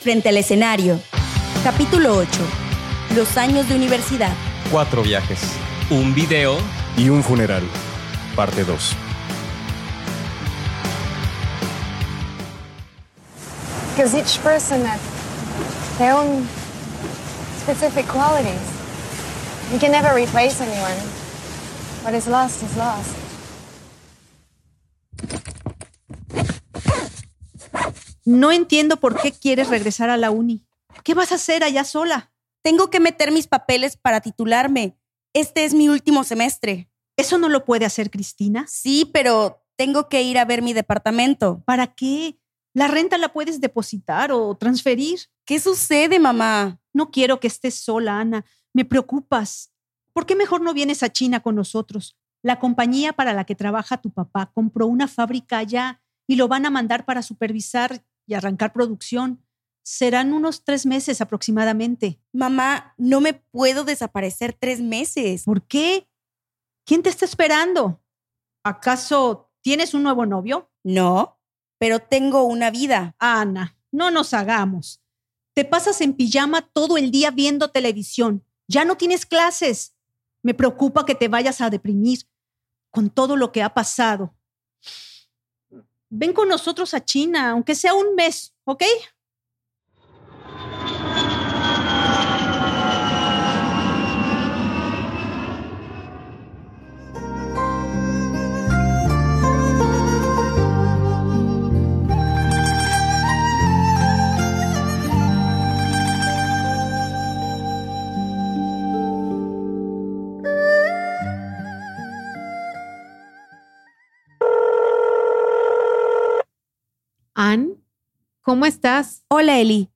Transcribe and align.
Frente 0.00 0.28
al 0.28 0.36
escenario. 0.36 1.00
Capítulo 1.64 2.16
8. 2.16 2.28
Los 3.16 3.36
años 3.36 3.68
de 3.68 3.74
universidad. 3.74 4.32
Cuatro 4.70 5.02
viajes. 5.02 5.40
Un 5.90 6.14
video. 6.14 6.56
Y 6.96 7.08
un 7.08 7.24
funeral. 7.24 7.64
Parte 8.36 8.62
2. 8.64 8.96
Because 13.96 14.14
each 14.14 14.40
person 14.44 14.84
has 14.86 15.00
their 15.98 16.12
own 16.12 16.46
specific 17.60 18.06
qualities. 18.06 18.60
You 19.72 19.80
can 19.80 19.90
never 19.90 20.14
replace 20.14 20.60
anyone. 20.60 20.94
What 22.04 22.14
is 22.14 22.28
lost 22.28 22.62
is 22.62 22.76
lost. 22.76 23.17
No 28.28 28.52
entiendo 28.52 28.98
por 28.98 29.18
qué 29.18 29.32
quieres 29.32 29.70
regresar 29.70 30.10
a 30.10 30.18
la 30.18 30.30
uni. 30.30 30.62
¿Qué 31.02 31.14
vas 31.14 31.32
a 31.32 31.36
hacer 31.36 31.64
allá 31.64 31.82
sola? 31.82 32.30
Tengo 32.62 32.90
que 32.90 33.00
meter 33.00 33.32
mis 33.32 33.46
papeles 33.46 33.96
para 33.96 34.20
titularme. 34.20 34.98
Este 35.32 35.64
es 35.64 35.72
mi 35.72 35.88
último 35.88 36.24
semestre. 36.24 36.90
¿Eso 37.16 37.38
no 37.38 37.48
lo 37.48 37.64
puede 37.64 37.86
hacer 37.86 38.10
Cristina? 38.10 38.66
Sí, 38.68 39.08
pero 39.14 39.64
tengo 39.76 40.10
que 40.10 40.20
ir 40.20 40.36
a 40.36 40.44
ver 40.44 40.60
mi 40.60 40.74
departamento. 40.74 41.62
¿Para 41.64 41.94
qué? 41.94 42.38
La 42.74 42.86
renta 42.86 43.16
la 43.16 43.32
puedes 43.32 43.62
depositar 43.62 44.30
o 44.30 44.54
transferir. 44.58 45.20
¿Qué 45.46 45.58
sucede, 45.58 46.18
mamá? 46.18 46.82
No 46.92 47.10
quiero 47.10 47.40
que 47.40 47.46
estés 47.46 47.76
sola, 47.76 48.20
Ana. 48.20 48.44
Me 48.74 48.84
preocupas. 48.84 49.72
¿Por 50.12 50.26
qué 50.26 50.36
mejor 50.36 50.60
no 50.60 50.74
vienes 50.74 51.02
a 51.02 51.10
China 51.10 51.40
con 51.40 51.54
nosotros? 51.54 52.18
La 52.42 52.60
compañía 52.60 53.14
para 53.14 53.32
la 53.32 53.44
que 53.44 53.54
trabaja 53.54 54.02
tu 54.02 54.12
papá 54.12 54.52
compró 54.52 54.86
una 54.86 55.08
fábrica 55.08 55.56
allá 55.56 56.02
y 56.26 56.36
lo 56.36 56.46
van 56.46 56.66
a 56.66 56.70
mandar 56.70 57.06
para 57.06 57.22
supervisar 57.22 58.04
y 58.28 58.34
arrancar 58.34 58.72
producción. 58.72 59.42
Serán 59.82 60.32
unos 60.32 60.62
tres 60.62 60.84
meses 60.86 61.20
aproximadamente. 61.20 62.20
Mamá, 62.32 62.94
no 62.98 63.20
me 63.20 63.32
puedo 63.32 63.84
desaparecer 63.84 64.52
tres 64.52 64.80
meses. 64.80 65.44
¿Por 65.44 65.66
qué? 65.66 66.06
¿Quién 66.84 67.02
te 67.02 67.08
está 67.08 67.24
esperando? 67.24 68.00
¿Acaso 68.62 69.50
tienes 69.62 69.94
un 69.94 70.02
nuevo 70.02 70.26
novio? 70.26 70.70
No, 70.84 71.40
pero 71.78 72.00
tengo 72.00 72.44
una 72.44 72.70
vida. 72.70 73.16
Ana, 73.18 73.78
no 73.90 74.10
nos 74.10 74.34
hagamos. 74.34 75.02
Te 75.54 75.64
pasas 75.64 76.00
en 76.02 76.12
pijama 76.12 76.62
todo 76.62 76.98
el 76.98 77.10
día 77.10 77.30
viendo 77.30 77.70
televisión. 77.70 78.44
Ya 78.68 78.84
no 78.84 78.96
tienes 78.96 79.24
clases. 79.24 79.96
Me 80.42 80.52
preocupa 80.52 81.06
que 81.06 81.14
te 81.14 81.28
vayas 81.28 81.62
a 81.62 81.70
deprimir 81.70 82.20
con 82.90 83.08
todo 83.08 83.36
lo 83.36 83.52
que 83.52 83.62
ha 83.62 83.72
pasado. 83.72 84.34
Ven 86.10 86.32
con 86.32 86.48
nosotros 86.48 86.94
a 86.94 87.04
China, 87.04 87.50
aunque 87.50 87.74
sea 87.74 87.94
un 87.94 88.14
mes, 88.14 88.54
¿ok? 88.64 88.82
¿Cómo 118.48 118.64
estás? 118.64 119.26
Hola, 119.28 119.58
Eli. 119.60 119.90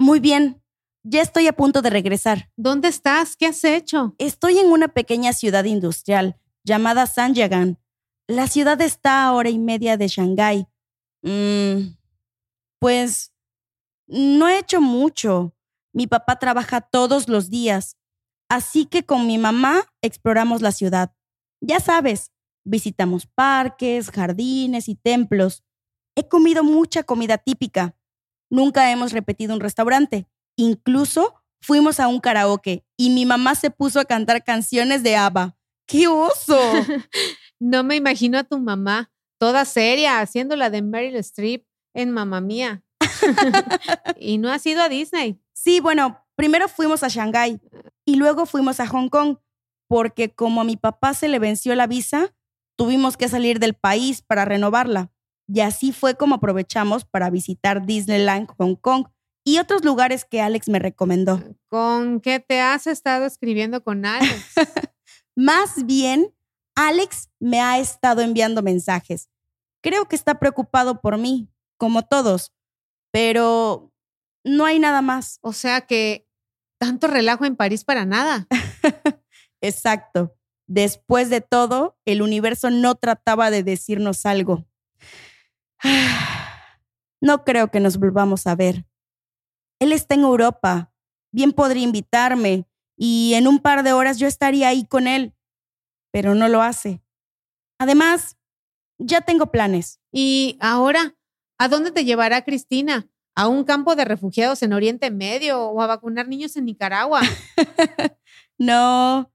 Muy 0.00 0.18
bien. 0.18 0.60
Ya 1.04 1.22
estoy 1.22 1.46
a 1.46 1.52
punto 1.52 1.80
de 1.80 1.90
regresar. 1.90 2.50
¿Dónde 2.56 2.88
estás? 2.88 3.36
¿Qué 3.36 3.46
has 3.46 3.62
hecho? 3.62 4.16
Estoy 4.18 4.58
en 4.58 4.66
una 4.66 4.88
pequeña 4.88 5.32
ciudad 5.32 5.62
industrial 5.62 6.40
llamada 6.64 7.06
Sanjiagan. 7.06 7.78
La 8.26 8.48
ciudad 8.48 8.80
está 8.80 9.24
a 9.24 9.32
hora 9.32 9.48
y 9.48 9.60
media 9.60 9.96
de 9.96 10.08
Shanghái. 10.08 10.66
Mm, 11.22 11.94
pues 12.80 13.32
no 14.08 14.48
he 14.48 14.58
hecho 14.58 14.80
mucho. 14.80 15.54
Mi 15.92 16.08
papá 16.08 16.40
trabaja 16.40 16.80
todos 16.80 17.28
los 17.28 17.48
días. 17.48 17.96
Así 18.48 18.86
que 18.86 19.04
con 19.04 19.28
mi 19.28 19.38
mamá 19.38 19.84
exploramos 20.02 20.62
la 20.62 20.72
ciudad. 20.72 21.14
Ya 21.60 21.78
sabes, 21.78 22.32
visitamos 22.64 23.28
parques, 23.28 24.10
jardines 24.10 24.88
y 24.88 24.96
templos. 24.96 25.62
He 26.16 26.28
comido 26.28 26.62
mucha 26.62 27.02
comida 27.02 27.38
típica. 27.38 27.96
Nunca 28.50 28.90
hemos 28.90 29.12
repetido 29.12 29.54
un 29.54 29.60
restaurante. 29.60 30.28
Incluso 30.56 31.34
fuimos 31.60 31.98
a 31.98 32.08
un 32.08 32.20
karaoke 32.20 32.84
y 32.96 33.10
mi 33.10 33.26
mamá 33.26 33.54
se 33.54 33.70
puso 33.70 33.98
a 33.98 34.04
cantar 34.04 34.44
canciones 34.44 35.02
de 35.02 35.16
ABBA. 35.16 35.56
¡Qué 35.86 36.06
oso! 36.08 36.58
no 37.60 37.82
me 37.82 37.96
imagino 37.96 38.38
a 38.38 38.44
tu 38.44 38.58
mamá, 38.58 39.10
toda 39.38 39.64
seria, 39.64 40.20
haciendo 40.20 40.56
la 40.56 40.70
de 40.70 40.82
Meryl 40.82 41.16
Streep 41.16 41.66
en 41.94 42.10
Mamma 42.10 42.40
Mía. 42.40 42.84
y 44.18 44.38
no 44.38 44.50
has 44.50 44.64
ido 44.66 44.82
a 44.82 44.88
Disney. 44.88 45.40
Sí, 45.52 45.80
bueno, 45.80 46.24
primero 46.36 46.68
fuimos 46.68 47.02
a 47.02 47.08
Shanghái 47.08 47.60
y 48.04 48.16
luego 48.16 48.46
fuimos 48.46 48.80
a 48.80 48.86
Hong 48.86 49.08
Kong, 49.08 49.38
porque 49.88 50.30
como 50.30 50.60
a 50.60 50.64
mi 50.64 50.76
papá 50.76 51.14
se 51.14 51.28
le 51.28 51.38
venció 51.38 51.74
la 51.74 51.86
visa, 51.86 52.34
tuvimos 52.76 53.16
que 53.16 53.28
salir 53.28 53.58
del 53.58 53.74
país 53.74 54.22
para 54.22 54.44
renovarla. 54.44 55.13
Y 55.46 55.60
así 55.60 55.92
fue 55.92 56.14
como 56.14 56.36
aprovechamos 56.36 57.04
para 57.04 57.30
visitar 57.30 57.84
Disneyland 57.84 58.48
Hong 58.58 58.76
Kong 58.76 59.06
y 59.44 59.58
otros 59.58 59.84
lugares 59.84 60.24
que 60.24 60.40
Alex 60.40 60.68
me 60.68 60.78
recomendó. 60.78 61.42
¿Con 61.68 62.20
qué 62.20 62.40
te 62.40 62.60
has 62.60 62.86
estado 62.86 63.26
escribiendo 63.26 63.84
con 63.84 64.06
Alex? 64.06 64.54
Más 65.36 65.84
bien, 65.84 66.34
Alex 66.74 67.30
me 67.38 67.60
ha 67.60 67.78
estado 67.78 68.22
enviando 68.22 68.62
mensajes. 68.62 69.28
Creo 69.82 70.08
que 70.08 70.16
está 70.16 70.38
preocupado 70.38 71.00
por 71.02 71.18
mí, 71.18 71.50
como 71.76 72.02
todos, 72.02 72.52
pero 73.10 73.92
no 74.44 74.64
hay 74.64 74.78
nada 74.78 75.02
más. 75.02 75.38
O 75.42 75.52
sea 75.52 75.82
que 75.82 76.26
tanto 76.78 77.06
relajo 77.06 77.44
en 77.44 77.56
París 77.56 77.84
para 77.84 78.06
nada. 78.06 78.46
Exacto. 79.60 80.36
Después 80.66 81.28
de 81.28 81.42
todo, 81.42 81.98
el 82.06 82.22
universo 82.22 82.70
no 82.70 82.94
trataba 82.94 83.50
de 83.50 83.62
decirnos 83.62 84.24
algo. 84.24 84.66
No 87.20 87.42
creo 87.42 87.70
que 87.70 87.80
nos 87.80 87.96
volvamos 87.98 88.46
a 88.46 88.54
ver. 88.54 88.84
Él 89.80 89.92
está 89.92 90.14
en 90.14 90.22
Europa. 90.22 90.92
Bien 91.32 91.52
podría 91.52 91.82
invitarme 91.82 92.66
y 92.96 93.32
en 93.34 93.48
un 93.48 93.60
par 93.60 93.82
de 93.82 93.92
horas 93.92 94.18
yo 94.18 94.26
estaría 94.26 94.68
ahí 94.68 94.84
con 94.84 95.06
él, 95.06 95.34
pero 96.12 96.34
no 96.34 96.48
lo 96.48 96.62
hace. 96.62 97.02
Además, 97.78 98.36
ya 98.98 99.22
tengo 99.22 99.50
planes. 99.50 100.00
¿Y 100.12 100.58
ahora? 100.60 101.16
¿A 101.58 101.68
dónde 101.68 101.90
te 101.90 102.04
llevará 102.04 102.44
Cristina? 102.44 103.08
¿A 103.34 103.48
un 103.48 103.64
campo 103.64 103.96
de 103.96 104.04
refugiados 104.04 104.62
en 104.62 104.72
Oriente 104.72 105.10
Medio 105.10 105.62
o 105.62 105.80
a 105.80 105.86
vacunar 105.86 106.28
niños 106.28 106.56
en 106.56 106.66
Nicaragua? 106.66 107.20
no, 108.58 109.32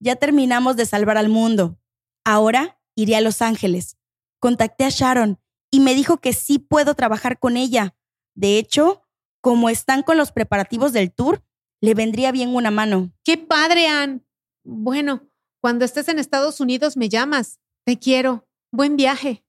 ya 0.00 0.16
terminamos 0.16 0.76
de 0.76 0.86
salvar 0.86 1.16
al 1.16 1.28
mundo. 1.28 1.78
Ahora 2.24 2.78
iré 2.94 3.16
a 3.16 3.20
Los 3.20 3.40
Ángeles. 3.42 3.96
Contacté 4.38 4.84
a 4.84 4.90
Sharon 4.90 5.40
y 5.70 5.80
me 5.80 5.94
dijo 5.94 6.18
que 6.18 6.32
sí 6.32 6.58
puedo 6.58 6.94
trabajar 6.94 7.38
con 7.38 7.56
ella. 7.56 7.94
De 8.34 8.58
hecho, 8.58 9.02
como 9.40 9.68
están 9.68 10.02
con 10.02 10.16
los 10.16 10.32
preparativos 10.32 10.92
del 10.92 11.12
tour, 11.12 11.42
le 11.80 11.94
vendría 11.94 12.32
bien 12.32 12.54
una 12.54 12.70
mano. 12.70 13.12
¡Qué 13.24 13.36
padre, 13.36 13.86
Ann! 13.88 14.26
Bueno, 14.64 15.28
cuando 15.60 15.84
estés 15.84 16.08
en 16.08 16.18
Estados 16.18 16.60
Unidos 16.60 16.96
me 16.96 17.08
llamas. 17.08 17.60
Te 17.84 17.98
quiero. 17.98 18.46
Buen 18.70 18.96
viaje. 18.96 19.44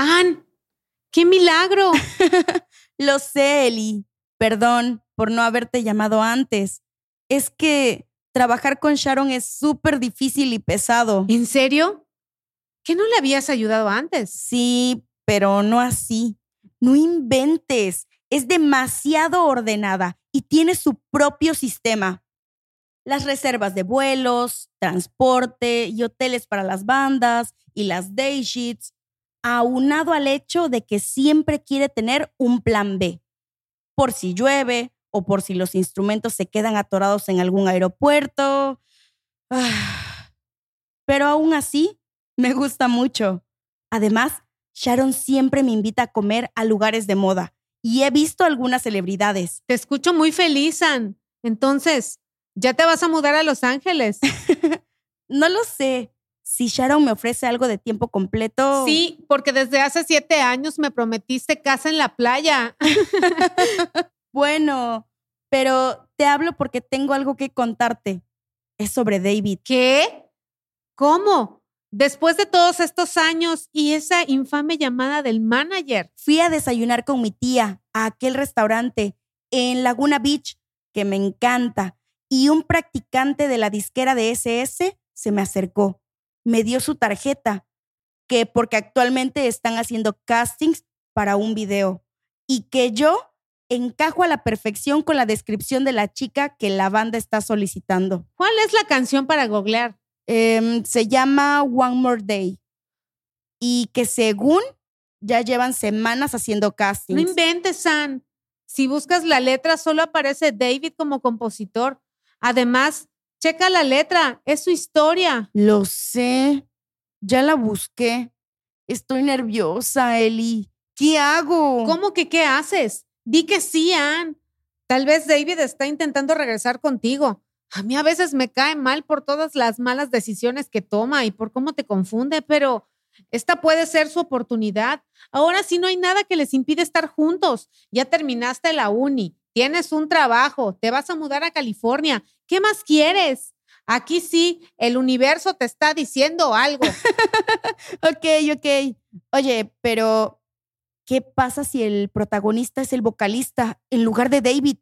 Ann, 0.00 0.46
¡Qué 1.18 1.24
milagro! 1.24 1.90
Lo 2.96 3.18
sé, 3.18 3.66
Eli. 3.66 4.06
Perdón 4.38 5.02
por 5.16 5.32
no 5.32 5.42
haberte 5.42 5.82
llamado 5.82 6.22
antes. 6.22 6.84
Es 7.28 7.50
que 7.50 8.06
trabajar 8.32 8.78
con 8.78 8.94
Sharon 8.94 9.32
es 9.32 9.44
súper 9.44 9.98
difícil 9.98 10.52
y 10.52 10.60
pesado. 10.60 11.26
¿En 11.28 11.46
serio? 11.46 12.06
¿Que 12.84 12.94
no 12.94 13.04
le 13.04 13.16
habías 13.16 13.50
ayudado 13.50 13.88
antes? 13.88 14.30
Sí, 14.30 15.08
pero 15.24 15.64
no 15.64 15.80
así. 15.80 16.38
No 16.78 16.94
inventes. 16.94 18.06
Es 18.30 18.46
demasiado 18.46 19.44
ordenada 19.44 20.20
y 20.30 20.42
tiene 20.42 20.76
su 20.76 21.00
propio 21.10 21.54
sistema. 21.54 22.22
Las 23.04 23.24
reservas 23.24 23.74
de 23.74 23.82
vuelos, 23.82 24.70
transporte 24.78 25.86
y 25.86 26.00
hoteles 26.04 26.46
para 26.46 26.62
las 26.62 26.86
bandas 26.86 27.56
y 27.74 27.84
las 27.84 28.14
day 28.14 28.42
sheets 28.42 28.94
aunado 29.42 30.12
al 30.12 30.26
hecho 30.26 30.68
de 30.68 30.84
que 30.84 30.98
siempre 30.98 31.62
quiere 31.62 31.88
tener 31.88 32.32
un 32.38 32.60
plan 32.60 32.98
B, 32.98 33.22
por 33.94 34.12
si 34.12 34.34
llueve 34.34 34.92
o 35.10 35.24
por 35.24 35.42
si 35.42 35.54
los 35.54 35.74
instrumentos 35.74 36.34
se 36.34 36.46
quedan 36.46 36.76
atorados 36.76 37.28
en 37.28 37.40
algún 37.40 37.68
aeropuerto. 37.68 38.80
Pero 41.06 41.26
aún 41.26 41.54
así, 41.54 42.00
me 42.36 42.52
gusta 42.52 42.88
mucho. 42.88 43.44
Además, 43.90 44.42
Sharon 44.74 45.12
siempre 45.12 45.62
me 45.62 45.72
invita 45.72 46.02
a 46.02 46.12
comer 46.12 46.50
a 46.54 46.64
lugares 46.64 47.06
de 47.06 47.16
moda 47.16 47.54
y 47.82 48.02
he 48.02 48.10
visto 48.10 48.44
algunas 48.44 48.82
celebridades. 48.82 49.62
Te 49.66 49.74
escucho 49.74 50.12
muy 50.12 50.32
feliz, 50.32 50.82
Ann. 50.82 51.18
Entonces, 51.42 52.20
¿ya 52.54 52.74
te 52.74 52.84
vas 52.84 53.02
a 53.02 53.08
mudar 53.08 53.34
a 53.34 53.42
Los 53.42 53.64
Ángeles? 53.64 54.20
no 55.28 55.48
lo 55.48 55.64
sé. 55.64 56.12
Si 56.50 56.68
Sharon 56.68 57.04
me 57.04 57.12
ofrece 57.12 57.46
algo 57.46 57.68
de 57.68 57.76
tiempo 57.76 58.08
completo. 58.08 58.86
Sí, 58.86 59.22
porque 59.28 59.52
desde 59.52 59.82
hace 59.82 60.02
siete 60.04 60.40
años 60.40 60.78
me 60.78 60.90
prometiste 60.90 61.60
casa 61.60 61.90
en 61.90 61.98
la 61.98 62.16
playa. 62.16 62.74
bueno, 64.32 65.06
pero 65.50 66.08
te 66.16 66.24
hablo 66.24 66.56
porque 66.56 66.80
tengo 66.80 67.12
algo 67.12 67.36
que 67.36 67.50
contarte. 67.50 68.22
Es 68.78 68.92
sobre 68.92 69.20
David. 69.20 69.58
¿Qué? 69.62 70.24
¿Cómo? 70.96 71.62
Después 71.90 72.38
de 72.38 72.46
todos 72.46 72.80
estos 72.80 73.18
años 73.18 73.68
y 73.70 73.92
esa 73.92 74.22
infame 74.26 74.78
llamada 74.78 75.22
del 75.22 75.42
manager. 75.42 76.10
Fui 76.16 76.40
a 76.40 76.48
desayunar 76.48 77.04
con 77.04 77.20
mi 77.20 77.30
tía 77.30 77.82
a 77.92 78.06
aquel 78.06 78.32
restaurante 78.32 79.14
en 79.50 79.82
Laguna 79.84 80.18
Beach, 80.18 80.58
que 80.94 81.04
me 81.04 81.16
encanta, 81.16 81.98
y 82.30 82.48
un 82.48 82.62
practicante 82.62 83.48
de 83.48 83.58
la 83.58 83.68
disquera 83.68 84.14
de 84.14 84.30
SS 84.30 84.98
se 85.12 85.30
me 85.30 85.42
acercó. 85.42 86.00
Me 86.48 86.64
dio 86.64 86.80
su 86.80 86.94
tarjeta, 86.94 87.66
que 88.26 88.46
porque 88.46 88.78
actualmente 88.78 89.46
están 89.48 89.76
haciendo 89.76 90.18
castings 90.24 90.82
para 91.12 91.36
un 91.36 91.54
video, 91.54 92.02
y 92.46 92.62
que 92.70 92.92
yo 92.92 93.20
encajo 93.68 94.22
a 94.22 94.28
la 94.28 94.42
perfección 94.42 95.02
con 95.02 95.16
la 95.16 95.26
descripción 95.26 95.84
de 95.84 95.92
la 95.92 96.10
chica 96.10 96.56
que 96.56 96.70
la 96.70 96.88
banda 96.88 97.18
está 97.18 97.42
solicitando. 97.42 98.26
¿Cuál 98.34 98.52
es 98.64 98.72
la 98.72 98.84
canción 98.84 99.26
para 99.26 99.46
googlear? 99.46 100.00
Em, 100.26 100.84
se 100.84 101.06
llama 101.06 101.62
One 101.62 101.96
More 101.96 102.22
Day. 102.24 102.58
Y 103.60 103.90
que 103.92 104.06
según 104.06 104.62
ya 105.20 105.42
llevan 105.42 105.74
semanas 105.74 106.34
haciendo 106.34 106.74
castings. 106.74 107.22
No 107.22 107.28
inventes, 107.28 107.76
San. 107.76 108.24
Si 108.66 108.86
buscas 108.86 109.24
la 109.24 109.40
letra, 109.40 109.76
solo 109.76 110.02
aparece 110.02 110.52
David 110.52 110.94
como 110.96 111.20
compositor. 111.20 112.00
Además, 112.40 113.07
checa 113.38 113.70
la 113.70 113.82
letra, 113.82 114.42
es 114.44 114.64
su 114.64 114.70
historia. 114.70 115.50
Lo 115.52 115.84
sé. 115.84 116.66
Ya 117.20 117.42
la 117.42 117.54
busqué. 117.54 118.32
Estoy 118.86 119.22
nerviosa, 119.22 120.18
Eli. 120.18 120.70
¿Qué 120.94 121.18
hago? 121.18 121.84
¿Cómo 121.84 122.12
que 122.12 122.28
qué 122.28 122.44
haces? 122.44 123.06
Di 123.24 123.44
que 123.44 123.60
sí, 123.60 123.92
Ann. 123.92 124.38
Tal 124.86 125.04
vez 125.04 125.26
David 125.26 125.58
está 125.58 125.86
intentando 125.86 126.34
regresar 126.34 126.80
contigo. 126.80 127.42
A 127.70 127.82
mí 127.82 127.96
a 127.96 128.02
veces 128.02 128.32
me 128.32 128.50
cae 128.50 128.76
mal 128.76 129.04
por 129.04 129.22
todas 129.22 129.54
las 129.54 129.78
malas 129.78 130.10
decisiones 130.10 130.70
que 130.70 130.80
toma 130.80 131.24
y 131.24 131.30
por 131.30 131.52
cómo 131.52 131.74
te 131.74 131.84
confunde, 131.84 132.40
pero 132.40 132.88
esta 133.30 133.60
puede 133.60 133.84
ser 133.86 134.08
su 134.08 134.20
oportunidad. 134.20 135.02
Ahora 135.30 135.62
sí 135.62 135.78
no 135.78 135.86
hay 135.86 135.96
nada 135.96 136.24
que 136.24 136.36
les 136.36 136.54
impide 136.54 136.82
estar 136.82 137.08
juntos. 137.08 137.68
Ya 137.90 138.06
terminaste 138.06 138.72
la 138.72 138.88
uni, 138.88 139.36
tienes 139.52 139.92
un 139.92 140.08
trabajo, 140.08 140.74
te 140.74 140.90
vas 140.90 141.10
a 141.10 141.16
mudar 141.16 141.44
a 141.44 141.50
California. 141.50 142.24
¿Qué 142.48 142.60
más 142.60 142.82
quieres? 142.82 143.54
Aquí 143.86 144.20
sí, 144.20 144.68
el 144.76 144.96
universo 144.96 145.54
te 145.54 145.64
está 145.64 145.94
diciendo 145.94 146.54
algo. 146.54 146.84
ok, 148.02 148.56
ok. 148.56 148.96
Oye, 149.32 149.72
pero 149.80 150.38
¿Qué 151.08 151.22
pasa 151.22 151.64
si 151.64 151.82
el 151.82 152.10
protagonista 152.10 152.82
es 152.82 152.92
el 152.92 153.00
vocalista 153.00 153.80
en 153.88 154.04
lugar 154.04 154.28
de 154.28 154.42
David? 154.42 154.76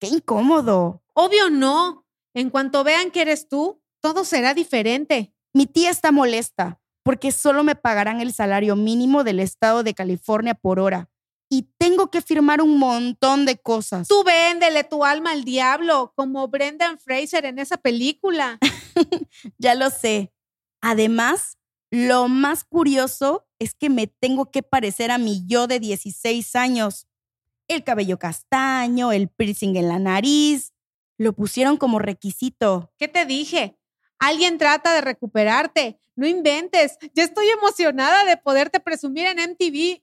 ¡Qué 0.00 0.06
incómodo! 0.06 1.02
Obvio 1.12 1.50
no. 1.50 2.06
En 2.34 2.50
cuanto 2.50 2.84
vean 2.84 3.10
que 3.10 3.22
eres 3.22 3.48
tú, 3.48 3.82
todo 4.00 4.22
será 4.22 4.54
diferente. 4.54 5.34
Mi 5.52 5.66
tía 5.66 5.90
está 5.90 6.12
molesta 6.12 6.80
porque 7.02 7.32
solo 7.32 7.64
me 7.64 7.74
pagarán 7.74 8.20
el 8.20 8.32
salario 8.32 8.76
mínimo 8.76 9.24
del 9.24 9.40
estado 9.40 9.82
de 9.82 9.92
California 9.92 10.54
por 10.54 10.78
hora. 10.78 11.10
Y 11.52 11.68
tengo 11.76 12.10
que 12.10 12.22
firmar 12.22 12.62
un 12.62 12.78
montón 12.78 13.44
de 13.44 13.58
cosas. 13.58 14.08
Tú 14.08 14.24
véndele 14.24 14.84
tu 14.84 15.04
alma 15.04 15.32
al 15.32 15.44
diablo, 15.44 16.14
como 16.16 16.48
Brendan 16.48 16.98
Fraser 16.98 17.44
en 17.44 17.58
esa 17.58 17.76
película. 17.76 18.58
ya 19.58 19.74
lo 19.74 19.90
sé. 19.90 20.32
Además, 20.80 21.58
lo 21.90 22.28
más 22.28 22.64
curioso 22.64 23.46
es 23.58 23.74
que 23.74 23.90
me 23.90 24.06
tengo 24.06 24.50
que 24.50 24.62
parecer 24.62 25.10
a 25.10 25.18
mi 25.18 25.44
yo 25.46 25.66
de 25.66 25.78
16 25.78 26.56
años. 26.56 27.06
El 27.68 27.84
cabello 27.84 28.18
castaño, 28.18 29.12
el 29.12 29.28
piercing 29.28 29.76
en 29.76 29.88
la 29.88 29.98
nariz, 29.98 30.72
lo 31.18 31.34
pusieron 31.34 31.76
como 31.76 31.98
requisito. 31.98 32.94
¿Qué 32.96 33.08
te 33.08 33.26
dije? 33.26 33.76
Alguien 34.18 34.56
trata 34.56 34.94
de 34.94 35.02
recuperarte. 35.02 36.00
No 36.16 36.26
inventes. 36.26 36.96
Ya 37.12 37.24
estoy 37.24 37.48
emocionada 37.50 38.24
de 38.24 38.38
poderte 38.38 38.80
presumir 38.80 39.26
en 39.26 39.50
MTV 39.50 40.02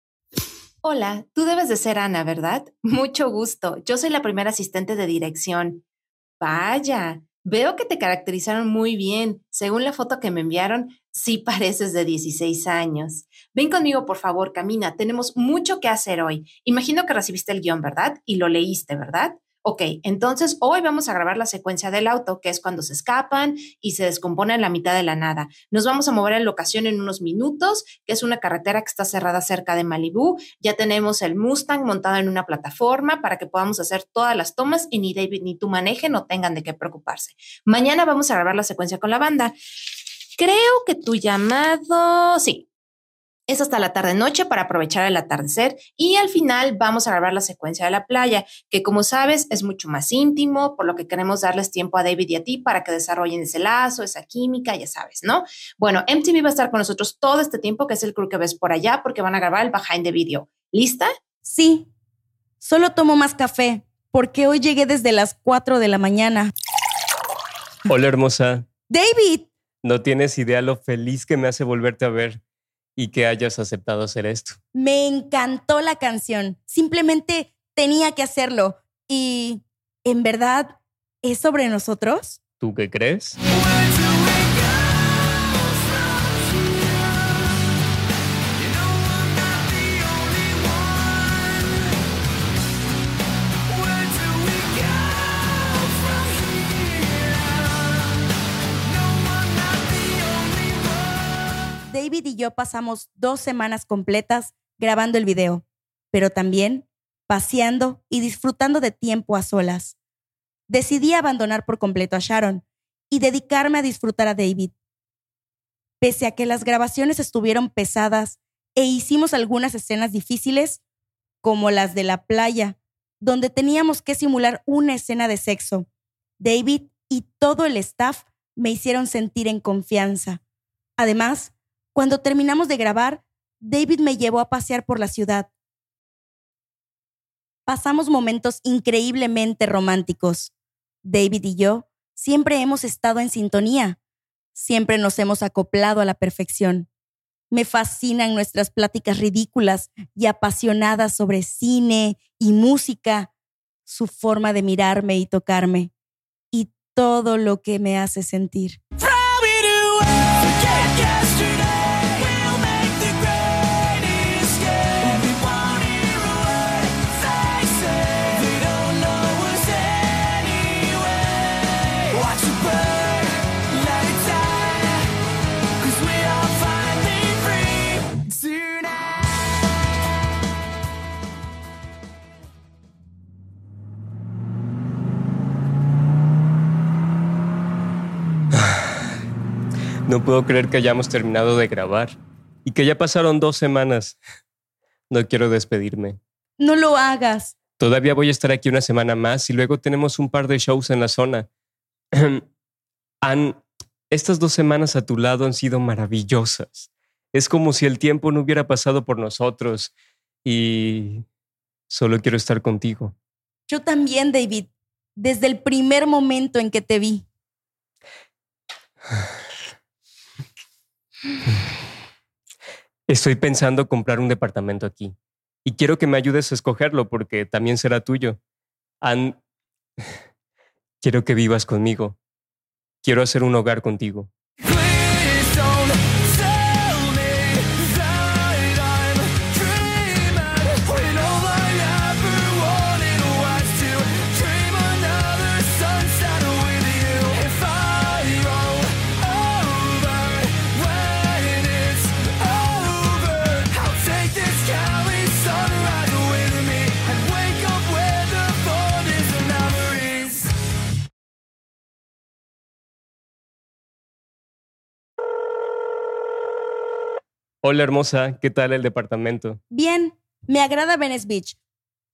Hola, 0.83 1.27
tú 1.33 1.45
debes 1.45 1.69
de 1.69 1.77
ser 1.77 1.99
Ana, 1.99 2.23
¿verdad? 2.23 2.65
Mucho 2.81 3.29
gusto. 3.29 3.77
Yo 3.85 3.97
soy 3.97 4.09
la 4.09 4.23
primera 4.23 4.49
asistente 4.49 4.95
de 4.95 5.05
dirección. 5.05 5.85
Vaya, 6.39 7.21
veo 7.43 7.75
que 7.75 7.85
te 7.85 7.99
caracterizaron 7.99 8.67
muy 8.67 8.95
bien. 8.95 9.45
Según 9.51 9.83
la 9.83 9.93
foto 9.93 10.19
que 10.19 10.31
me 10.31 10.41
enviaron, 10.41 10.89
sí 11.11 11.37
pareces 11.37 11.93
de 11.93 12.03
16 12.03 12.65
años. 12.65 13.25
Ven 13.53 13.69
conmigo, 13.69 14.07
por 14.07 14.17
favor, 14.17 14.53
camina. 14.53 14.95
Tenemos 14.95 15.37
mucho 15.37 15.79
que 15.79 15.87
hacer 15.87 16.19
hoy. 16.19 16.49
Imagino 16.63 17.05
que 17.05 17.13
recibiste 17.13 17.51
el 17.51 17.61
guion, 17.61 17.81
¿verdad? 17.81 18.15
Y 18.25 18.37
lo 18.37 18.49
leíste, 18.49 18.95
¿verdad? 18.95 19.35
Ok, 19.63 19.83
entonces 20.01 20.57
hoy 20.59 20.81
vamos 20.81 21.07
a 21.07 21.13
grabar 21.13 21.37
la 21.37 21.45
secuencia 21.45 21.91
del 21.91 22.07
auto, 22.07 22.41
que 22.41 22.49
es 22.49 22.59
cuando 22.59 22.81
se 22.81 22.93
escapan 22.93 23.55
y 23.79 23.91
se 23.91 24.05
descomponen 24.05 24.55
en 24.55 24.61
la 24.61 24.69
mitad 24.69 24.95
de 24.95 25.03
la 25.03 25.15
nada. 25.15 25.49
Nos 25.69 25.85
vamos 25.85 26.07
a 26.07 26.11
mover 26.11 26.33
en 26.33 26.45
locación 26.45 26.87
en 26.87 26.99
unos 26.99 27.21
minutos, 27.21 27.83
que 28.05 28.13
es 28.13 28.23
una 28.23 28.37
carretera 28.37 28.81
que 28.81 28.89
está 28.89 29.05
cerrada 29.05 29.39
cerca 29.41 29.75
de 29.75 29.83
Malibú. 29.83 30.39
Ya 30.59 30.73
tenemos 30.73 31.21
el 31.21 31.35
Mustang 31.35 31.85
montado 31.85 32.15
en 32.15 32.27
una 32.27 32.47
plataforma 32.47 33.21
para 33.21 33.37
que 33.37 33.45
podamos 33.45 33.79
hacer 33.79 34.03
todas 34.11 34.35
las 34.35 34.55
tomas 34.55 34.87
y 34.89 34.97
ni 34.97 35.13
David 35.13 35.43
ni 35.43 35.55
tú 35.55 35.69
manejen 35.69 36.13
no 36.13 36.25
tengan 36.25 36.55
de 36.55 36.63
qué 36.63 36.73
preocuparse. 36.73 37.35
Mañana 37.63 38.03
vamos 38.05 38.31
a 38.31 38.35
grabar 38.35 38.55
la 38.55 38.63
secuencia 38.63 38.97
con 38.97 39.11
la 39.11 39.19
banda. 39.19 39.53
Creo 40.37 40.83
que 40.87 40.95
tu 40.95 41.13
llamado, 41.13 42.39
sí, 42.39 42.70
es 43.47 43.61
hasta 43.61 43.79
la 43.79 43.93
tarde-noche 43.93 44.45
para 44.45 44.63
aprovechar 44.63 45.05
el 45.05 45.17
atardecer 45.17 45.77
y 45.97 46.15
al 46.15 46.29
final 46.29 46.77
vamos 46.77 47.07
a 47.07 47.11
grabar 47.11 47.33
la 47.33 47.41
secuencia 47.41 47.85
de 47.85 47.91
la 47.91 48.05
playa, 48.05 48.45
que 48.69 48.83
como 48.83 49.03
sabes 49.03 49.47
es 49.49 49.63
mucho 49.63 49.89
más 49.89 50.11
íntimo, 50.11 50.75
por 50.75 50.85
lo 50.85 50.95
que 50.95 51.07
queremos 51.07 51.41
darles 51.41 51.71
tiempo 51.71 51.97
a 51.97 52.03
David 52.03 52.29
y 52.29 52.35
a 52.35 52.43
ti 52.43 52.57
para 52.59 52.83
que 52.83 52.91
desarrollen 52.91 53.41
ese 53.41 53.59
lazo, 53.59 54.03
esa 54.03 54.23
química, 54.23 54.75
ya 54.75 54.87
sabes, 54.87 55.21
¿no? 55.23 55.43
Bueno, 55.77 56.03
MTV 56.07 56.43
va 56.43 56.49
a 56.49 56.51
estar 56.51 56.71
con 56.71 56.77
nosotros 56.79 57.17
todo 57.19 57.41
este 57.41 57.59
tiempo, 57.59 57.87
que 57.87 57.95
es 57.95 58.03
el 58.03 58.13
crew 58.13 58.29
que 58.29 58.37
ves 58.37 58.55
por 58.55 58.71
allá, 58.71 59.01
porque 59.03 59.21
van 59.21 59.35
a 59.35 59.39
grabar 59.39 59.65
el 59.65 59.71
behind 59.71 60.03
the 60.03 60.11
video. 60.11 60.49
¿Lista? 60.71 61.07
Sí. 61.41 61.87
Solo 62.59 62.91
tomo 62.91 63.15
más 63.15 63.33
café, 63.33 63.83
porque 64.11 64.47
hoy 64.47 64.59
llegué 64.59 64.85
desde 64.85 65.11
las 65.11 65.35
4 65.43 65.79
de 65.79 65.87
la 65.87 65.97
mañana. 65.97 66.51
Hola, 67.89 68.07
hermosa. 68.07 68.67
David. 68.87 69.47
No 69.83 70.03
tienes 70.03 70.37
idea 70.37 70.61
lo 70.61 70.77
feliz 70.77 71.25
que 71.25 71.37
me 71.37 71.47
hace 71.47 71.63
volverte 71.63 72.05
a 72.05 72.09
ver 72.09 72.41
y 72.95 73.09
que 73.09 73.25
hayas 73.25 73.59
aceptado 73.59 74.03
hacer 74.03 74.25
esto. 74.25 74.53
Me 74.73 75.07
encantó 75.07 75.81
la 75.81 75.95
canción. 75.95 76.57
Simplemente 76.65 77.55
tenía 77.73 78.11
que 78.13 78.23
hacerlo. 78.23 78.77
Y, 79.07 79.63
¿en 80.03 80.23
verdad 80.23 80.79
es 81.21 81.39
sobre 81.39 81.69
nosotros? 81.69 82.41
¿Tú 82.57 82.73
qué 82.73 82.89
crees? 82.89 83.37
David 102.21 102.33
y 102.33 102.35
yo 102.35 102.51
pasamos 102.51 103.09
dos 103.15 103.39
semanas 103.39 103.85
completas 103.85 104.53
grabando 104.77 105.17
el 105.17 105.25
video, 105.25 105.65
pero 106.11 106.29
también 106.29 106.87
paseando 107.27 108.03
y 108.09 108.19
disfrutando 108.19 108.79
de 108.79 108.91
tiempo 108.91 109.35
a 109.35 109.41
solas. 109.41 109.97
Decidí 110.67 111.13
abandonar 111.13 111.65
por 111.65 111.79
completo 111.79 112.15
a 112.15 112.19
Sharon 112.19 112.63
y 113.09 113.19
dedicarme 113.19 113.79
a 113.79 113.81
disfrutar 113.81 114.27
a 114.27 114.35
David. 114.35 114.71
Pese 115.99 116.27
a 116.27 116.31
que 116.31 116.45
las 116.45 116.63
grabaciones 116.63 117.19
estuvieron 117.19 117.69
pesadas 117.69 118.39
e 118.75 118.83
hicimos 118.83 119.33
algunas 119.33 119.73
escenas 119.73 120.11
difíciles, 120.11 120.81
como 121.41 121.71
las 121.71 121.95
de 121.95 122.03
la 122.03 122.25
playa, 122.25 122.77
donde 123.19 123.49
teníamos 123.49 124.01
que 124.01 124.15
simular 124.15 124.61
una 124.65 124.93
escena 124.93 125.27
de 125.27 125.37
sexo, 125.37 125.87
David 126.39 126.83
y 127.09 127.25
todo 127.39 127.65
el 127.65 127.77
staff 127.77 128.23
me 128.55 128.69
hicieron 128.69 129.07
sentir 129.07 129.47
en 129.47 129.59
confianza. 129.59 130.43
Además, 130.97 131.53
cuando 131.93 132.19
terminamos 132.19 132.67
de 132.67 132.77
grabar, 132.77 133.23
David 133.59 133.99
me 133.99 134.17
llevó 134.17 134.39
a 134.39 134.49
pasear 134.49 134.85
por 134.85 134.99
la 134.99 135.07
ciudad. 135.07 135.51
Pasamos 137.63 138.09
momentos 138.09 138.59
increíblemente 138.63 139.65
románticos. 139.65 140.53
David 141.03 141.43
y 141.43 141.55
yo 141.55 141.89
siempre 142.13 142.61
hemos 142.61 142.83
estado 142.83 143.19
en 143.19 143.29
sintonía. 143.29 143.99
Siempre 144.53 144.97
nos 144.97 145.17
hemos 145.19 145.43
acoplado 145.43 146.01
a 146.01 146.05
la 146.05 146.13
perfección. 146.13 146.89
Me 147.49 147.65
fascinan 147.65 148.33
nuestras 148.33 148.71
pláticas 148.71 149.19
ridículas 149.19 149.91
y 150.15 150.25
apasionadas 150.25 151.15
sobre 151.15 151.43
cine 151.43 152.17
y 152.39 152.53
música, 152.53 153.33
su 153.83 154.07
forma 154.07 154.53
de 154.53 154.63
mirarme 154.63 155.17
y 155.17 155.25
tocarme 155.25 155.91
todo 156.93 157.37
lo 157.37 157.61
que 157.61 157.79
me 157.79 157.97
hace 157.97 158.23
sentir. 158.23 158.81
No 190.11 190.21
puedo 190.25 190.45
creer 190.45 190.69
que 190.69 190.75
hayamos 190.75 191.07
terminado 191.07 191.55
de 191.55 191.69
grabar 191.69 192.09
y 192.65 192.71
que 192.71 192.85
ya 192.85 192.97
pasaron 192.97 193.39
dos 193.39 193.55
semanas. 193.55 194.19
No 195.09 195.25
quiero 195.25 195.49
despedirme. 195.49 196.19
No 196.57 196.75
lo 196.75 196.97
hagas. 196.97 197.55
Todavía 197.77 198.13
voy 198.13 198.27
a 198.27 198.31
estar 198.31 198.51
aquí 198.51 198.67
una 198.67 198.81
semana 198.81 199.15
más 199.15 199.49
y 199.49 199.53
luego 199.53 199.79
tenemos 199.79 200.19
un 200.19 200.29
par 200.29 200.49
de 200.49 200.59
shows 200.59 200.89
en 200.89 200.99
la 200.99 201.07
zona. 201.07 201.49
Ann, 203.21 203.55
estas 204.09 204.37
dos 204.37 204.51
semanas 204.51 204.97
a 204.97 205.05
tu 205.05 205.15
lado 205.15 205.45
han 205.45 205.53
sido 205.53 205.79
maravillosas. 205.79 206.91
Es 207.31 207.47
como 207.47 207.71
si 207.71 207.85
el 207.85 207.97
tiempo 207.97 208.33
no 208.33 208.41
hubiera 208.41 208.67
pasado 208.67 209.05
por 209.05 209.17
nosotros 209.17 209.95
y 210.43 211.23
solo 211.87 212.19
quiero 212.19 212.35
estar 212.35 212.61
contigo. 212.61 213.15
Yo 213.65 213.81
también, 213.81 214.33
David, 214.33 214.65
desde 215.15 215.47
el 215.47 215.61
primer 215.61 216.05
momento 216.05 216.59
en 216.59 216.69
que 216.69 216.81
te 216.81 216.99
vi. 216.99 217.25
Estoy 223.07 223.35
pensando 223.35 223.87
comprar 223.87 224.19
un 224.19 224.29
departamento 224.29 224.85
aquí 224.85 225.15
y 225.63 225.75
quiero 225.75 225.97
que 225.97 226.07
me 226.07 226.17
ayudes 226.17 226.51
a 226.51 226.55
escogerlo 226.55 227.09
porque 227.09 227.45
también 227.45 227.77
será 227.77 228.01
tuyo. 228.01 228.39
Ann, 228.99 229.41
quiero 231.01 231.23
que 231.23 231.35
vivas 231.35 231.65
conmigo. 231.65 232.17
Quiero 233.03 233.21
hacer 233.21 233.43
un 233.43 233.55
hogar 233.55 233.81
contigo. 233.81 234.31
Hola 267.63 267.83
hermosa, 267.83 268.39
¿qué 268.39 268.49
tal 268.49 268.73
el 268.73 268.81
departamento? 268.81 269.59
Bien, 269.69 270.15
me 270.47 270.61
agrada 270.61 270.97
Venice 270.97 271.27
Beach, 271.27 271.59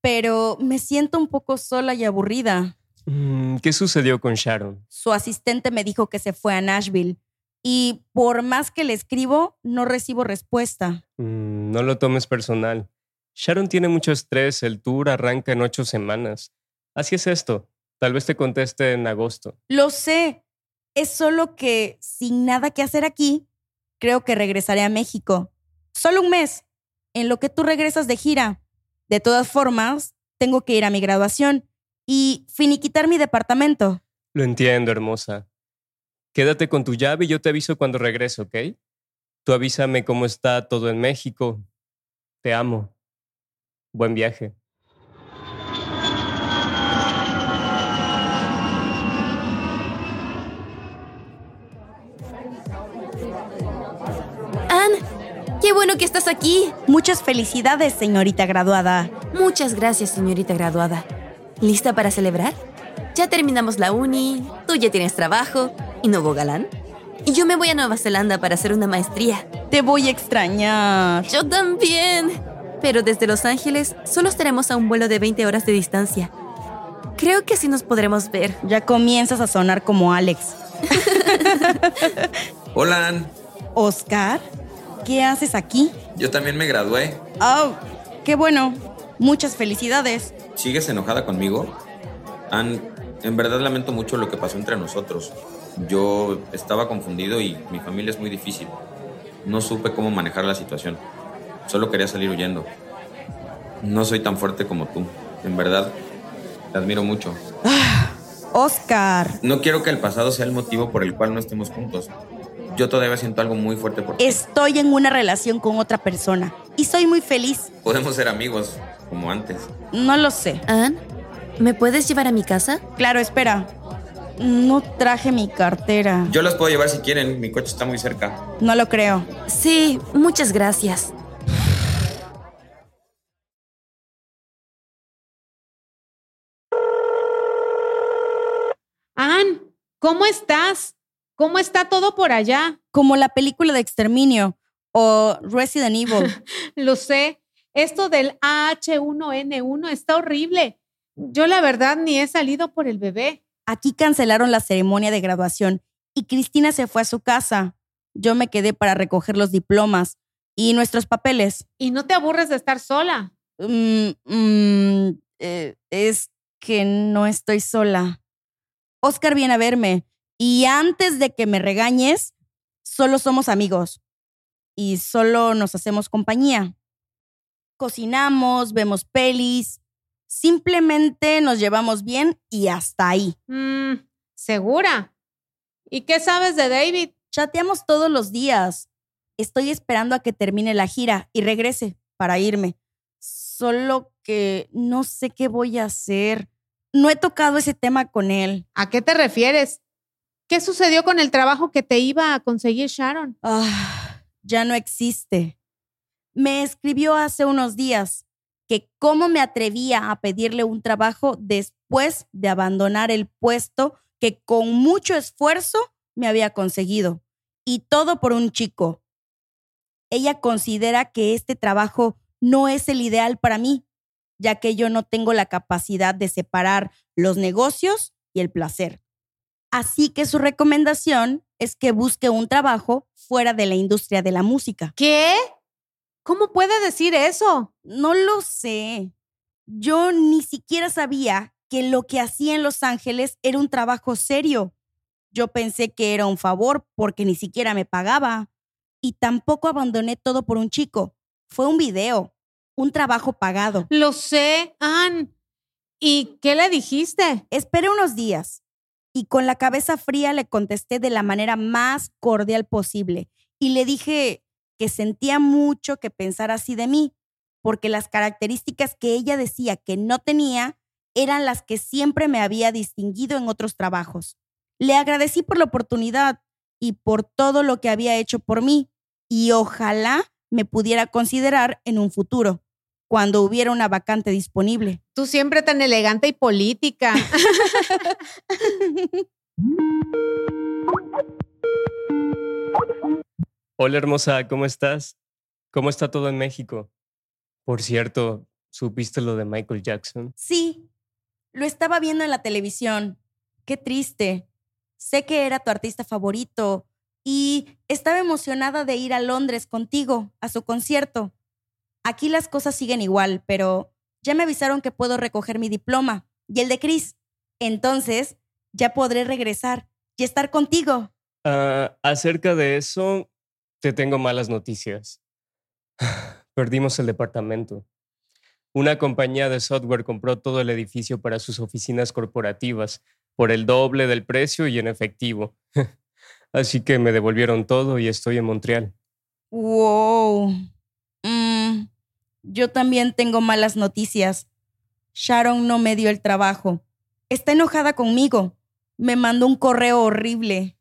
pero 0.01 0.57
me 0.59 0.77
siento 0.77 1.17
un 1.17 1.29
poco 1.29 1.57
sola 1.57 1.93
y 1.93 2.03
aburrida. 2.03 2.77
Mm, 3.05 3.59
¿Qué 3.59 3.71
sucedió 3.71 4.19
con 4.19 4.33
Sharon? 4.33 4.85
Su 4.89 5.13
asistente 5.13 5.71
me 5.71 5.85
dijo 5.85 6.07
que 6.07 6.19
se 6.19 6.33
fue 6.33 6.53
a 6.53 6.59
Nashville 6.59 7.15
y 7.63 8.03
por 8.11 8.43
más 8.43 8.71
que 8.71 8.83
le 8.83 8.91
escribo, 8.91 9.57
no 9.63 9.85
recibo 9.85 10.25
respuesta. 10.25 11.05
Mm, 11.15 11.71
no 11.71 11.81
lo 11.81 11.97
tomes 11.97 12.27
personal. 12.27 12.89
Sharon 13.33 13.69
tiene 13.69 13.87
mucho 13.87 14.11
estrés, 14.11 14.63
el 14.63 14.81
tour 14.81 15.09
arranca 15.09 15.53
en 15.53 15.61
ocho 15.61 15.85
semanas. 15.85 16.51
Así 16.93 17.15
es 17.15 17.25
esto. 17.25 17.69
Tal 17.99 18.11
vez 18.11 18.25
te 18.25 18.35
conteste 18.35 18.91
en 18.91 19.07
agosto. 19.07 19.57
Lo 19.69 19.91
sé. 19.91 20.43
Es 20.93 21.09
solo 21.09 21.55
que, 21.55 21.97
sin 22.01 22.45
nada 22.45 22.71
que 22.71 22.81
hacer 22.81 23.05
aquí, 23.05 23.47
creo 23.99 24.23
que 24.23 24.35
regresaré 24.35 24.81
a 24.81 24.89
México. 24.89 25.51
Solo 25.93 26.21
un 26.21 26.29
mes, 26.29 26.65
en 27.13 27.29
lo 27.29 27.39
que 27.39 27.49
tú 27.49 27.63
regresas 27.63 28.07
de 28.07 28.17
gira. 28.17 28.61
De 29.09 29.19
todas 29.19 29.47
formas, 29.47 30.15
tengo 30.37 30.61
que 30.61 30.75
ir 30.75 30.85
a 30.85 30.89
mi 30.89 30.99
graduación 30.99 31.67
y 32.05 32.45
finiquitar 32.49 33.07
mi 33.07 33.17
departamento. 33.17 34.01
Lo 34.33 34.43
entiendo, 34.43 34.91
hermosa. 34.91 35.47
Quédate 36.33 36.69
con 36.69 36.83
tu 36.83 36.93
llave 36.93 37.25
y 37.25 37.27
yo 37.27 37.41
te 37.41 37.49
aviso 37.49 37.77
cuando 37.77 37.97
regrese, 37.97 38.41
¿ok? 38.43 38.55
Tú 39.43 39.53
avísame 39.53 40.05
cómo 40.05 40.25
está 40.25 40.67
todo 40.67 40.89
en 40.89 40.99
México. 40.99 41.63
Te 42.41 42.53
amo. 42.53 42.93
Buen 43.93 44.13
viaje. 44.13 44.56
Qué 55.61 55.73
bueno 55.73 55.97
que 55.97 56.05
estás 56.05 56.27
aquí. 56.27 56.71
Muchas 56.85 57.23
felicidades, 57.23 57.93
señorita 57.93 58.45
graduada. 58.45 59.09
Muchas 59.33 59.73
gracias, 59.73 60.11
señorita 60.11 60.53
graduada. 60.53 61.03
¿Lista 61.61 61.93
para 61.93 62.11
celebrar? 62.11 62.53
Ya 63.15 63.27
terminamos 63.27 63.79
la 63.79 63.91
uni, 63.91 64.47
tú 64.67 64.75
ya 64.75 64.91
tienes 64.91 65.15
trabajo 65.15 65.71
y 66.03 66.09
no 66.09 66.19
hubo 66.19 66.35
galán. 66.35 66.67
Y 67.25 67.33
yo 67.33 67.47
me 67.47 67.55
voy 67.55 67.69
a 67.69 67.73
Nueva 67.73 67.97
Zelanda 67.97 68.37
para 68.37 68.53
hacer 68.53 68.71
una 68.71 68.85
maestría. 68.85 69.47
Te 69.71 69.81
voy 69.81 70.07
a 70.07 70.11
extrañar. 70.11 71.25
Yo 71.25 71.47
también. 71.47 72.31
Pero 72.79 73.01
desde 73.01 73.25
Los 73.25 73.43
Ángeles 73.43 73.95
solo 74.05 74.29
estaremos 74.29 74.69
a 74.69 74.77
un 74.77 74.87
vuelo 74.87 75.07
de 75.07 75.17
20 75.17 75.45
horas 75.47 75.65
de 75.65 75.71
distancia. 75.71 76.29
Creo 77.17 77.43
que 77.43 77.57
sí 77.57 77.67
nos 77.67 77.81
podremos 77.81 78.29
ver. 78.29 78.55
Ya 78.61 78.81
comienzas 78.81 79.41
a 79.41 79.47
sonar 79.47 79.83
como 79.83 80.13
Alex. 80.13 80.55
Hola, 82.75 83.25
Oscar. 83.73 84.39
¿Qué 85.07 85.23
haces 85.23 85.55
aquí? 85.55 85.89
Yo 86.17 86.29
también 86.31 86.57
me 86.57 86.65
gradué. 86.65 87.15
Oh, 87.39 87.71
qué 88.25 88.35
bueno. 88.35 88.73
Muchas 89.19 89.55
felicidades. 89.55 90.33
¿Sigues 90.55 90.89
enojada 90.89 91.25
conmigo? 91.25 91.73
Ann, 92.51 92.81
en 93.23 93.37
verdad 93.37 93.61
lamento 93.61 93.93
mucho 93.93 94.17
lo 94.17 94.27
que 94.27 94.35
pasó 94.35 94.57
entre 94.57 94.75
nosotros. 94.75 95.31
Yo 95.87 96.41
estaba 96.51 96.89
confundido 96.89 97.39
y 97.39 97.57
mi 97.71 97.79
familia 97.79 98.11
es 98.11 98.19
muy 98.19 98.29
difícil. 98.29 98.67
No 99.45 99.61
supe 99.61 99.93
cómo 99.93 100.11
manejar 100.11 100.43
la 100.43 100.55
situación. 100.55 100.97
Solo 101.67 101.89
quería 101.89 102.09
salir 102.09 102.29
huyendo. 102.29 102.65
No 103.83 104.03
soy 104.03 104.19
tan 104.19 104.37
fuerte 104.37 104.67
como 104.67 104.87
tú. 104.87 105.05
En 105.45 105.55
verdad, 105.55 105.89
te 106.73 106.79
admiro 106.79 107.03
mucho. 107.05 107.33
Ah, 107.63 108.09
Oscar. 108.51 109.39
No 109.41 109.61
quiero 109.61 109.83
que 109.83 109.89
el 109.89 109.99
pasado 109.99 110.33
sea 110.33 110.43
el 110.43 110.51
motivo 110.51 110.91
por 110.91 111.01
el 111.03 111.15
cual 111.15 111.33
no 111.33 111.39
estemos 111.39 111.69
juntos 111.69 112.09
yo 112.77 112.87
todavía 112.87 113.17
siento 113.17 113.41
algo 113.41 113.55
muy 113.55 113.75
fuerte 113.75 114.01
por 114.01 114.17
ti. 114.17 114.25
Estoy 114.25 114.79
en 114.79 114.93
una 114.93 115.09
relación 115.09 115.59
con 115.59 115.77
otra 115.79 115.97
persona 115.97 116.53
y 116.77 116.85
soy 116.85 117.07
muy 117.07 117.21
feliz. 117.21 117.71
Podemos 117.83 118.15
ser 118.15 118.27
amigos, 118.27 118.77
como 119.09 119.31
antes. 119.31 119.57
No 119.91 120.15
lo 120.15 120.31
sé. 120.31 120.61
¿Ann? 120.67 120.97
¿Me 121.59 121.73
puedes 121.73 122.07
llevar 122.07 122.27
a 122.27 122.31
mi 122.31 122.43
casa? 122.43 122.79
Claro, 122.95 123.19
espera. 123.19 123.67
No 124.39 124.81
traje 124.81 125.31
mi 125.31 125.47
cartera. 125.47 126.27
Yo 126.31 126.43
las 126.43 126.53
puedo 126.53 126.69
llevar 126.69 126.89
si 126.89 126.99
quieren, 126.99 127.39
mi 127.39 127.51
coche 127.51 127.67
está 127.67 127.85
muy 127.85 127.97
cerca. 127.97 128.45
No 128.61 128.75
lo 128.75 128.87
creo. 128.87 129.25
Sí, 129.47 129.99
muchas 130.13 130.53
gracias. 130.53 131.11
Ann, 139.15 139.61
¿cómo 139.97 140.27
estás? 140.27 140.96
¿Cómo 141.37 141.59
está 141.59 141.87
todo 141.87 142.15
por 142.15 142.31
allá? 142.31 142.81
Como 142.89 143.15
la 143.15 143.29
película 143.29 143.71
de 143.71 143.79
Exterminio 143.79 144.57
o 144.91 145.37
Resident 145.43 145.95
Evil. 146.11 146.43
Lo 146.75 146.95
sé. 146.95 147.41
Esto 147.75 148.09
del 148.09 148.39
AH1N1 148.39 149.89
está 149.89 150.17
horrible. 150.17 150.79
Yo 151.15 151.45
la 151.45 151.61
verdad 151.61 151.95
ni 151.95 152.19
he 152.19 152.25
salido 152.25 152.73
por 152.73 152.87
el 152.87 152.97
bebé. 152.97 153.45
Aquí 153.67 153.93
cancelaron 153.93 154.49
la 154.49 154.61
ceremonia 154.61 155.11
de 155.11 155.21
graduación 155.21 155.83
y 156.15 156.23
Cristina 156.23 156.71
se 156.71 156.87
fue 156.87 157.03
a 157.03 157.05
su 157.05 157.19
casa. 157.19 157.75
Yo 158.15 158.33
me 158.33 158.47
quedé 158.47 158.73
para 158.73 158.95
recoger 158.95 159.37
los 159.37 159.51
diplomas 159.51 160.17
y 160.55 160.73
nuestros 160.73 161.05
papeles. 161.05 161.67
¿Y 161.77 161.91
no 161.91 162.07
te 162.07 162.15
aburres 162.15 162.49
de 162.49 162.55
estar 162.55 162.79
sola? 162.79 163.31
Mm, 163.59 164.09
mm, 164.25 165.19
eh, 165.39 165.75
es 165.91 166.31
que 166.59 166.83
no 166.83 167.27
estoy 167.27 167.59
sola. 167.59 168.23
Oscar 169.01 169.35
viene 169.35 169.53
a 169.53 169.57
verme 169.57 170.07
y 170.37 170.65
antes 170.65 171.19
de 171.19 171.33
que 171.33 171.45
me 171.47 171.59
regañes, 171.59 172.33
solo 172.83 173.19
somos 173.19 173.49
amigos 173.49 174.01
y 174.75 174.97
solo 174.97 175.55
nos 175.55 175.75
hacemos 175.75 176.09
compañía. 176.09 176.75
Cocinamos, 177.77 178.73
vemos 178.73 179.05
pelis, 179.05 179.81
simplemente 180.27 181.41
nos 181.41 181.59
llevamos 181.59 182.03
bien 182.03 182.39
y 182.49 182.67
hasta 182.67 183.09
ahí. 183.09 183.35
Mm, 183.47 184.07
¿Segura? 184.35 185.13
¿Y 185.89 186.01
qué 186.01 186.19
sabes 186.19 186.55
de 186.55 186.69
David? 186.69 187.09
Chateamos 187.31 187.85
todos 187.85 188.09
los 188.11 188.31
días. 188.31 188.89
Estoy 189.37 189.69
esperando 189.69 190.15
a 190.15 190.19
que 190.19 190.33
termine 190.33 190.73
la 190.73 190.87
gira 190.87 191.29
y 191.33 191.41
regrese 191.41 191.97
para 192.17 192.39
irme. 192.39 192.77
Solo 193.19 194.11
que 194.23 194.69
no 194.71 195.03
sé 195.03 195.29
qué 195.29 195.47
voy 195.47 195.77
a 195.77 195.85
hacer. 195.85 196.49
No 196.93 197.09
he 197.09 197.15
tocado 197.15 197.57
ese 197.57 197.73
tema 197.73 198.11
con 198.11 198.31
él. 198.31 198.67
¿A 198.73 198.89
qué 198.89 199.01
te 199.01 199.13
refieres? 199.13 199.81
¿Qué 200.47 200.61
sucedió 200.61 201.03
con 201.03 201.19
el 201.19 201.29
trabajo 201.29 201.71
que 201.71 201.83
te 201.83 201.99
iba 201.99 202.33
a 202.33 202.39
conseguir 202.39 202.87
Sharon? 202.87 203.37
Ah, 203.43 204.23
ya 204.43 204.63
no 204.63 204.75
existe. 204.75 205.59
Me 206.33 206.63
escribió 206.63 207.15
hace 207.15 207.43
unos 207.43 207.75
días 207.75 208.25
que 208.67 208.89
cómo 208.97 209.27
me 209.27 209.41
atrevía 209.41 210.09
a 210.09 210.21
pedirle 210.21 210.63
un 210.63 210.81
trabajo 210.81 211.35
después 211.37 212.27
de 212.31 212.47
abandonar 212.47 213.11
el 213.11 213.27
puesto 213.27 213.95
que 214.19 214.41
con 214.43 214.71
mucho 214.71 215.15
esfuerzo 215.15 215.79
me 216.15 216.27
había 216.27 216.51
conseguido. 216.51 217.21
Y 217.65 217.79
todo 217.79 218.21
por 218.21 218.31
un 218.31 218.51
chico. 218.51 219.03
Ella 220.09 220.39
considera 220.39 221.11
que 221.11 221.33
este 221.33 221.55
trabajo 221.55 222.17
no 222.39 222.69
es 222.69 222.87
el 222.87 223.01
ideal 223.01 223.37
para 223.37 223.57
mí, 223.57 223.85
ya 224.39 224.55
que 224.55 224.75
yo 224.75 224.89
no 224.89 225.03
tengo 225.03 225.33
la 225.33 225.47
capacidad 225.47 226.15
de 226.15 226.29
separar 226.29 226.91
los 227.15 227.35
negocios 227.35 228.13
y 228.33 228.39
el 228.39 228.49
placer. 228.49 229.01
Así 229.71 230.09
que 230.09 230.25
su 230.25 230.37
recomendación 230.37 231.43
es 231.59 231.75
que 231.75 231.91
busque 231.91 232.29
un 232.29 232.47
trabajo 232.47 233.07
fuera 233.13 233.53
de 233.53 233.65
la 233.65 233.75
industria 233.75 234.21
de 234.21 234.31
la 234.31 234.43
música. 234.43 234.93
¿Qué? 234.95 235.35
¿Cómo 236.23 236.51
puede 236.51 236.79
decir 236.83 237.13
eso? 237.13 237.73
No 237.83 238.13
lo 238.13 238.41
sé. 238.41 239.11
Yo 239.65 240.11
ni 240.11 240.41
siquiera 240.41 240.89
sabía 240.89 241.53
que 241.69 241.89
lo 241.89 242.03
que 242.03 242.19
hacía 242.19 242.55
en 242.55 242.63
Los 242.63 242.83
Ángeles 242.83 243.37
era 243.41 243.59
un 243.59 243.69
trabajo 243.69 244.15
serio. 244.15 244.73
Yo 245.31 245.49
pensé 245.49 245.93
que 245.93 246.13
era 246.13 246.25
un 246.25 246.37
favor 246.37 246.87
porque 246.95 247.25
ni 247.25 247.35
siquiera 247.35 247.73
me 247.73 247.85
pagaba. 247.85 248.49
Y 249.01 249.13
tampoco 249.13 249.67
abandoné 249.67 250.15
todo 250.15 250.43
por 250.43 250.57
un 250.57 250.69
chico. 250.69 251.15
Fue 251.49 251.67
un 251.67 251.77
video, 251.77 252.33
un 252.75 252.91
trabajo 252.91 253.33
pagado. 253.33 253.85
Lo 253.89 254.11
sé, 254.13 254.75
Ann. 254.79 255.33
¿Y 255.99 256.39
qué 256.41 256.55
le 256.55 256.69
dijiste? 256.69 257.45
Esperé 257.49 257.89
unos 257.89 258.15
días 258.15 258.63
y 259.17 259.25
con 259.25 259.47
la 259.47 259.55
cabeza 259.55 259.97
fría 259.97 260.31
le 260.31 260.47
contesté 260.47 260.99
de 260.99 261.09
la 261.09 261.23
manera 261.23 261.55
más 261.55 262.11
cordial 262.19 262.65
posible 262.65 263.31
y 263.59 263.69
le 263.69 263.83
dije 263.83 264.43
que 264.77 264.89
sentía 264.89 265.39
mucho 265.39 265.97
que 265.97 266.11
pensara 266.11 266.53
así 266.53 266.75
de 266.75 266.85
mí, 266.85 267.15
porque 267.63 267.89
las 267.89 268.09
características 268.09 268.95
que 268.95 269.15
ella 269.15 269.35
decía 269.35 269.75
que 269.75 269.97
no 269.97 270.19
tenía 270.19 270.77
eran 271.15 271.45
las 271.45 271.63
que 271.63 271.79
siempre 271.79 272.27
me 272.27 272.41
había 272.41 272.71
distinguido 272.71 273.39
en 273.39 273.47
otros 273.47 273.75
trabajos. 273.75 274.37
Le 274.77 274.95
agradecí 274.95 275.41
por 275.41 275.57
la 275.57 275.63
oportunidad 275.63 276.43
y 276.79 276.93
por 276.93 277.23
todo 277.23 277.63
lo 277.63 277.81
que 277.81 277.89
había 277.89 278.17
hecho 278.17 278.37
por 278.37 278.61
mí 278.61 278.91
y 279.27 279.51
ojalá 279.51 280.25
me 280.51 280.63
pudiera 280.63 281.07
considerar 281.07 281.81
en 281.85 281.97
un 281.97 282.11
futuro, 282.11 282.63
cuando 283.07 283.41
hubiera 283.41 283.71
una 283.71 283.87
vacante 283.87 284.31
disponible. 284.31 285.01
Tú 285.13 285.25
siempre 285.25 285.61
tan 285.61 285.81
elegante 285.81 286.27
y 286.27 286.33
política. 286.33 287.15
Hola 293.77 293.97
hermosa, 293.97 294.47
¿cómo 294.47 294.65
estás? 294.65 295.17
¿Cómo 295.71 295.89
está 295.89 296.09
todo 296.09 296.29
en 296.29 296.37
México? 296.37 296.91
Por 297.63 297.81
cierto, 297.81 298.47
¿supiste 298.71 299.21
lo 299.21 299.35
de 299.35 299.45
Michael 299.45 299.83
Jackson? 299.83 300.33
Sí, 300.35 300.89
lo 301.53 301.65
estaba 301.65 301.99
viendo 301.99 302.23
en 302.23 302.29
la 302.29 302.41
televisión. 302.41 303.17
Qué 303.65 303.77
triste. 303.77 304.47
Sé 304.97 305.25
que 305.25 305.45
era 305.45 305.59
tu 305.59 305.69
artista 305.69 306.03
favorito 306.03 306.87
y 307.23 307.77
estaba 307.87 308.19
emocionada 308.19 308.85
de 308.85 308.95
ir 308.95 309.13
a 309.13 309.19
Londres 309.19 309.67
contigo 309.67 310.31
a 310.39 310.49
su 310.49 310.63
concierto. 310.63 311.33
Aquí 312.07 312.29
las 312.29 312.47
cosas 312.47 312.73
siguen 312.73 313.01
igual, 313.01 313.43
pero 313.45 313.93
ya 314.23 314.33
me 314.33 314.43
avisaron 314.43 314.79
que 314.79 314.91
puedo 314.91 315.17
recoger 315.17 315.59
mi 315.59 315.67
diploma 315.67 316.25
y 316.47 316.61
el 316.61 316.69
de 316.69 316.79
Chris. 316.79 317.17
Entonces, 317.59 318.37
ya 318.71 318.93
podré 318.93 319.25
regresar 319.25 319.89
y 320.15 320.23
estar 320.23 320.49
contigo. 320.49 321.11
Ah, 321.43 321.97
acerca 322.03 322.55
de 322.55 322.77
eso, 322.77 323.29
te 323.81 323.91
tengo 323.91 324.19
malas 324.19 324.47
noticias. 324.47 325.21
Perdimos 326.55 326.97
el 326.99 327.07
departamento. 327.07 327.85
Una 328.73 328.97
compañía 328.97 329.49
de 329.49 329.59
software 329.59 330.05
compró 330.05 330.39
todo 330.39 330.61
el 330.61 330.69
edificio 330.69 331.21
para 331.21 331.39
sus 331.39 331.59
oficinas 331.59 332.13
corporativas 332.13 333.03
por 333.35 333.51
el 333.51 333.65
doble 333.65 334.07
del 334.07 334.25
precio 334.25 334.69
y 334.69 334.79
en 334.79 334.87
efectivo. 334.87 335.57
Así 336.53 336.85
que 336.85 336.99
me 336.99 337.11
devolvieron 337.11 337.67
todo 337.67 337.99
y 337.99 338.07
estoy 338.07 338.37
en 338.37 338.45
Montreal. 338.45 338.93
Wow. 339.51 340.53
Yo 342.49 342.69
también 342.69 343.13
tengo 343.13 343.41
malas 343.41 343.75
noticias. 343.75 344.47
Sharon 345.13 345.67
no 345.67 345.79
me 345.79 345.95
dio 345.95 346.09
el 346.09 346.21
trabajo. 346.21 346.81
Está 347.29 347.51
enojada 347.51 347.93
conmigo. 347.93 348.55
Me 348.97 349.15
mandó 349.15 349.47
un 349.47 349.57
correo 349.57 350.01
horrible. 350.01 350.77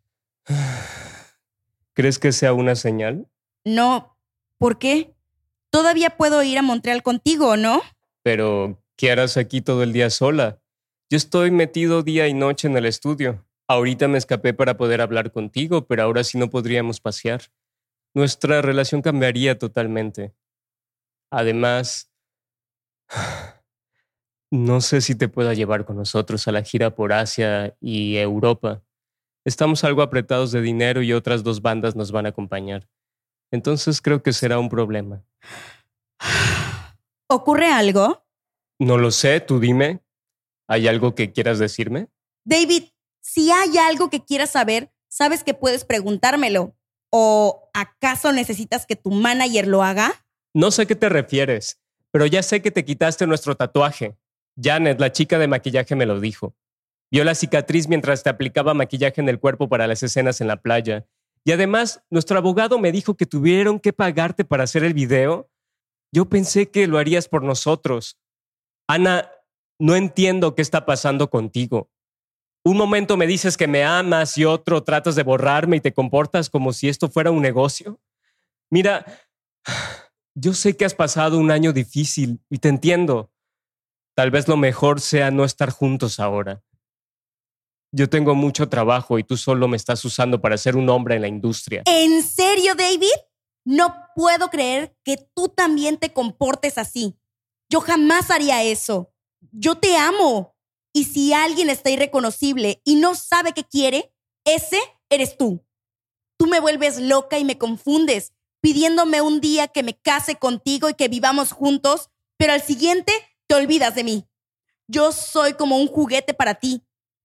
¿Crees 1.92 2.18
que 2.18 2.33
sea 2.33 2.52
una 2.52 2.76
señal? 2.76 3.26
No. 3.64 4.16
¿Por 4.59 4.79
qué? 4.79 5.14
Todavía 5.70 6.11
puedo 6.11 6.42
ir 6.42 6.59
a 6.59 6.62
Montreal 6.62 7.02
contigo, 7.02 7.57
¿no? 7.57 7.83
Pero, 8.22 8.81
¿qué 8.96 9.11
harás 9.11 9.37
aquí 9.37 9.61
todo 9.61 9.83
el 9.83 9.92
día 9.92 10.11
sola? 10.11 10.61
Yo 11.11 11.16
estoy 11.16 11.50
metido 11.50 12.02
día 12.02 12.29
y 12.29 12.35
noche 12.35 12.68
en 12.68 12.76
el 12.76 12.87
estudio. 12.87 13.44
Ahorita 13.66 14.07
me 14.07 14.18
escapé 14.18 14.55
para 14.55 14.76
poder 14.76 15.00
hablar 15.00 15.33
contigo, 15.33 15.87
pero 15.87 16.05
ahora 16.05 16.22
sí 16.22 16.38
no 16.38 16.48
podríamos 16.48 17.00
pasear. 17.00 17.42
Nuestra 18.14 18.62
relación 18.62 19.02
cambiaría 19.02 19.59
totalmente. 19.59 20.33
Además, 21.30 22.12
no 24.50 24.80
sé 24.80 25.00
si 25.00 25.14
te 25.14 25.28
pueda 25.28 25.54
llevar 25.54 25.84
con 25.84 25.96
nosotros 25.96 26.46
a 26.48 26.52
la 26.52 26.62
gira 26.62 26.94
por 26.94 27.12
Asia 27.12 27.76
y 27.80 28.16
Europa. 28.16 28.82
Estamos 29.44 29.84
algo 29.84 30.02
apretados 30.02 30.52
de 30.52 30.60
dinero 30.60 31.02
y 31.02 31.12
otras 31.12 31.44
dos 31.44 31.62
bandas 31.62 31.94
nos 31.94 32.10
van 32.10 32.26
a 32.26 32.30
acompañar. 32.30 32.88
Entonces 33.52 34.02
creo 34.02 34.22
que 34.22 34.32
será 34.32 34.58
un 34.58 34.68
problema. 34.68 35.24
¿Ocurre 37.28 37.66
algo? 37.66 38.24
No 38.78 38.98
lo 38.98 39.10
sé, 39.10 39.40
tú 39.40 39.60
dime. 39.60 40.02
¿Hay 40.68 40.88
algo 40.88 41.14
que 41.14 41.32
quieras 41.32 41.58
decirme? 41.58 42.08
David, 42.44 42.84
si 43.20 43.50
hay 43.50 43.78
algo 43.78 44.10
que 44.10 44.24
quieras 44.24 44.50
saber, 44.50 44.92
sabes 45.08 45.44
que 45.44 45.54
puedes 45.54 45.84
preguntármelo. 45.84 46.76
¿O 47.10 47.70
acaso 47.72 48.32
necesitas 48.32 48.84
que 48.84 48.96
tu 48.96 49.10
manager 49.10 49.68
lo 49.68 49.82
haga? 49.82 50.25
No 50.56 50.70
sé 50.70 50.80
a 50.80 50.86
qué 50.86 50.96
te 50.96 51.10
refieres, 51.10 51.82
pero 52.10 52.24
ya 52.24 52.42
sé 52.42 52.62
que 52.62 52.70
te 52.70 52.82
quitaste 52.82 53.26
nuestro 53.26 53.56
tatuaje. 53.56 54.16
Janet, 54.58 54.98
la 54.98 55.12
chica 55.12 55.38
de 55.38 55.48
maquillaje, 55.48 55.94
me 55.94 56.06
lo 56.06 56.18
dijo. 56.18 56.56
Vio 57.10 57.24
la 57.24 57.34
cicatriz 57.34 57.88
mientras 57.88 58.22
te 58.22 58.30
aplicaba 58.30 58.72
maquillaje 58.72 59.20
en 59.20 59.28
el 59.28 59.38
cuerpo 59.38 59.68
para 59.68 59.86
las 59.86 60.02
escenas 60.02 60.40
en 60.40 60.46
la 60.46 60.62
playa. 60.62 61.06
Y 61.44 61.52
además, 61.52 62.02
nuestro 62.08 62.38
abogado 62.38 62.78
me 62.78 62.90
dijo 62.90 63.18
que 63.18 63.26
tuvieron 63.26 63.78
que 63.78 63.92
pagarte 63.92 64.46
para 64.46 64.64
hacer 64.64 64.82
el 64.82 64.94
video. 64.94 65.50
Yo 66.10 66.24
pensé 66.24 66.70
que 66.70 66.86
lo 66.86 66.96
harías 66.96 67.28
por 67.28 67.42
nosotros. 67.42 68.18
Ana, 68.88 69.30
no 69.78 69.94
entiendo 69.94 70.54
qué 70.54 70.62
está 70.62 70.86
pasando 70.86 71.28
contigo. 71.28 71.90
Un 72.64 72.78
momento 72.78 73.18
me 73.18 73.26
dices 73.26 73.58
que 73.58 73.68
me 73.68 73.84
amas 73.84 74.38
y 74.38 74.46
otro 74.46 74.82
tratas 74.84 75.16
de 75.16 75.22
borrarme 75.22 75.76
y 75.76 75.80
te 75.82 75.92
comportas 75.92 76.48
como 76.48 76.72
si 76.72 76.88
esto 76.88 77.10
fuera 77.10 77.30
un 77.30 77.42
negocio. 77.42 78.00
Mira, 78.70 79.04
yo 80.37 80.53
sé 80.53 80.77
que 80.77 80.85
has 80.85 80.94
pasado 80.94 81.38
un 81.38 81.51
año 81.51 81.72
difícil 81.72 82.40
y 82.51 82.59
te 82.59 82.68
entiendo. 82.68 83.33
Tal 84.14 84.31
vez 84.31 84.46
lo 84.49 84.59
mejor 84.59 85.01
sea 85.01 85.31
no 85.31 85.44
estar 85.44 85.70
juntos 85.70 86.20
ahora. 86.20 86.62
Yo 87.90 88.11
tengo 88.11 88.35
mucho 88.35 88.68
trabajo 88.68 89.18
y 89.18 89.25
tú 89.25 89.38
solo 89.38 89.66
me 89.66 89.79
estás 89.79 90.05
usando 90.05 90.40
para 90.40 90.59
ser 90.59 90.77
un 90.77 90.90
hombre 90.90 91.16
en 91.16 91.22
la 91.22 91.29
industria. 91.29 91.83
¿En 91.87 92.22
serio, 92.22 92.75
David? 92.75 93.16
No 93.64 93.96
puedo 94.14 94.51
creer 94.51 94.94
que 95.03 95.16
tú 95.35 95.49
también 95.49 95.96
te 95.96 96.12
comportes 96.12 96.77
así. 96.77 97.16
Yo 97.70 97.81
jamás 97.81 98.31
haría 98.31 98.62
eso. 98.62 99.14
Yo 99.53 99.77
te 99.77 99.96
amo. 99.96 100.55
Y 100.92 101.05
si 101.05 101.33
alguien 101.33 101.70
está 101.70 101.88
irreconocible 101.88 102.83
y 102.85 102.96
no 102.96 103.14
sabe 103.14 103.53
qué 103.55 103.64
quiere, 103.64 104.12
ese 104.44 104.79
eres 105.09 105.38
tú. 105.38 105.64
Tú 106.38 106.46
me 106.46 106.61
vuelves 106.61 107.01
loca 107.01 107.38
y 107.38 107.44
me 107.44 107.57
confundes, 107.57 108.35
pidiéndome 108.66 109.20
un 109.20 109.40
día 109.40 109.68
que 109.68 109.85
me 109.85 109.96
case 109.96 110.35
contigo 110.35 110.88
y 110.88 110.94
que 110.94 111.07
vivamos 111.07 111.52
juntos, 111.52 112.11
pero 112.37 112.52
al 112.52 112.61
siguiente 112.61 113.12
te 113.46 113.55
olvidas 113.55 113.94
de 113.94 114.02
mí. 114.02 114.29
Yo 114.88 115.12
soy 115.12 115.52
como 115.52 115.76
un 115.76 115.87
juguete 115.87 116.35
para 116.35 116.57
ti. 116.57 116.83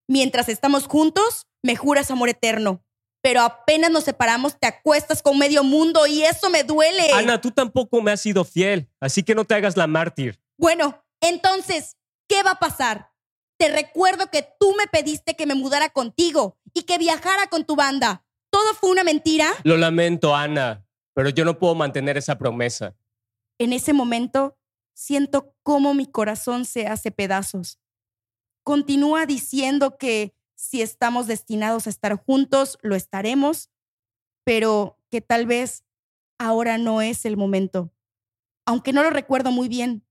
Mientras 0.08 0.50
estamos 0.50 0.86
juntos, 0.86 1.48
me 1.64 1.76
juras 1.76 2.12
amor 2.12 2.30
eterno. 2.30 2.86
Pero 3.24 3.42
apenas 3.42 3.90
nos 3.90 4.04
separamos, 4.04 4.60
te 4.60 4.68
acuestas 4.68 5.24
con 5.24 5.40
medio 5.40 5.64
mundo 5.64 6.06
y 6.06 6.22
eso 6.22 6.52
me 6.52 6.64
duele. 6.64 7.12
Ana, 7.12 7.42
tú 7.42 7.50
tampoco 7.50 8.04
me 8.04 8.12
has 8.12 8.22
sido 8.22 8.46
fiel, 8.46 8.88
así 9.00 9.24
que 9.24 9.34
no 9.34 9.44
te 9.44 9.56
hagas 9.56 9.76
la 9.76 9.88
mártir. 9.88 10.40
Bueno, 10.60 11.04
entonces, 11.22 11.98
¿qué 12.30 12.44
va 12.44 12.52
a 12.52 12.60
pasar? 12.60 13.14
Te 13.58 13.70
recuerdo 13.70 14.30
que 14.30 14.48
tú 14.60 14.76
me 14.78 14.86
pediste 14.86 15.36
que 15.36 15.48
me 15.48 15.56
mudara 15.56 15.90
contigo 15.90 16.60
y 16.76 16.84
que 16.84 17.00
viajara 17.00 17.48
con 17.48 17.66
tu 17.66 17.76
banda. 17.76 18.24
¿Todo 18.52 18.76
fue 18.76 18.92
una 18.92 19.04
mentira? 19.04 19.52
Lo 19.64 19.78
lamento, 19.78 20.36
Ana, 20.36 20.86
pero 21.14 21.30
yo 21.30 21.46
no 21.46 21.60
puedo 21.60 21.76
mantener 21.76 22.18
esa 22.18 22.38
promesa. 22.38 22.96
En 23.58 23.74
ese 23.74 23.94
momento, 23.94 24.58
siento 24.94 25.56
cómo 25.64 25.94
mi 25.94 26.06
corazón 26.06 26.66
se 26.66 26.88
hace 26.88 27.12
pedazos. 27.12 27.80
Continúa 28.64 29.26
diciendo 29.26 29.98
que 29.98 30.36
si 30.56 30.82
estamos 30.82 31.28
destinados 31.28 31.88
a 31.88 31.90
estar 31.90 32.16
juntos, 32.16 32.78
lo 32.82 32.96
estaremos, 32.96 33.72
pero 34.44 35.00
que 35.10 35.22
tal 35.22 35.46
vez 35.46 35.84
ahora 36.38 36.78
no 36.78 37.02
es 37.02 37.26
el 37.26 37.38
momento. 37.38 37.92
Aunque 38.66 38.94
no 38.94 39.04
lo 39.04 39.10
recuerdo 39.10 39.52
muy 39.52 39.68
bien, 39.68 40.06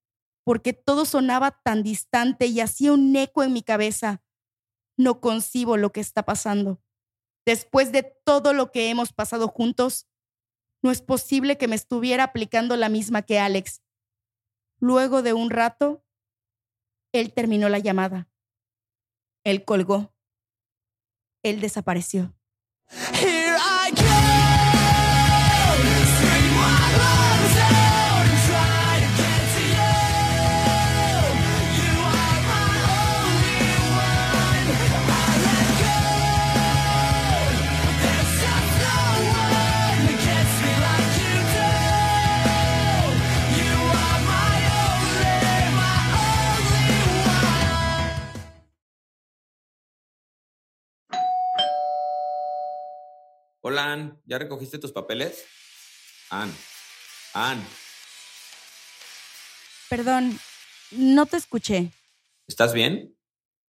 porque 0.45 0.73
todo 0.73 1.05
sonaba 1.05 1.53
tan 1.63 1.83
distante 1.83 2.47
y 2.47 2.61
hacía 2.61 2.93
un 2.93 3.15
eco 3.15 3.43
en 3.43 3.53
mi 3.53 3.63
cabeza. 3.63 4.23
No 4.97 5.21
concibo 5.21 5.77
lo 5.77 5.93
que 5.93 6.01
está 6.01 6.25
pasando. 6.25 6.83
Después 7.47 7.93
de 7.93 8.03
todo 8.25 8.53
lo 8.53 8.73
que 8.73 8.91
hemos 8.91 9.13
pasado 9.13 9.49
juntos, 9.49 10.09
no 10.83 10.91
es 10.91 11.03
posible 11.03 11.59
que 11.59 11.69
me 11.69 11.77
estuviera 11.77 12.25
aplicando 12.25 12.77
la 12.77 12.89
misma 12.89 13.23
que 13.23 13.39
Alex. 13.39 13.83
Luego 14.79 15.23
de 15.23 15.33
un 15.33 15.51
rato, 15.51 16.03
él 17.13 17.33
terminó 17.33 17.69
la 17.69 17.79
llamada. 17.79 18.29
Él 19.45 19.65
colgó. 19.65 20.15
Él 21.43 21.61
desapareció. 21.61 22.35
Hola, 53.71 53.93
Ann. 53.93 54.21
¿Ya 54.27 54.37
recogiste 54.37 54.81
tus 54.81 54.91
papeles? 54.91 55.47
Ann. 56.29 56.53
Ann. 57.35 57.65
Perdón, 59.89 60.37
no 60.91 61.25
te 61.27 61.37
escuché. 61.37 61.93
¿Estás 62.49 62.75
bien? 62.75 63.17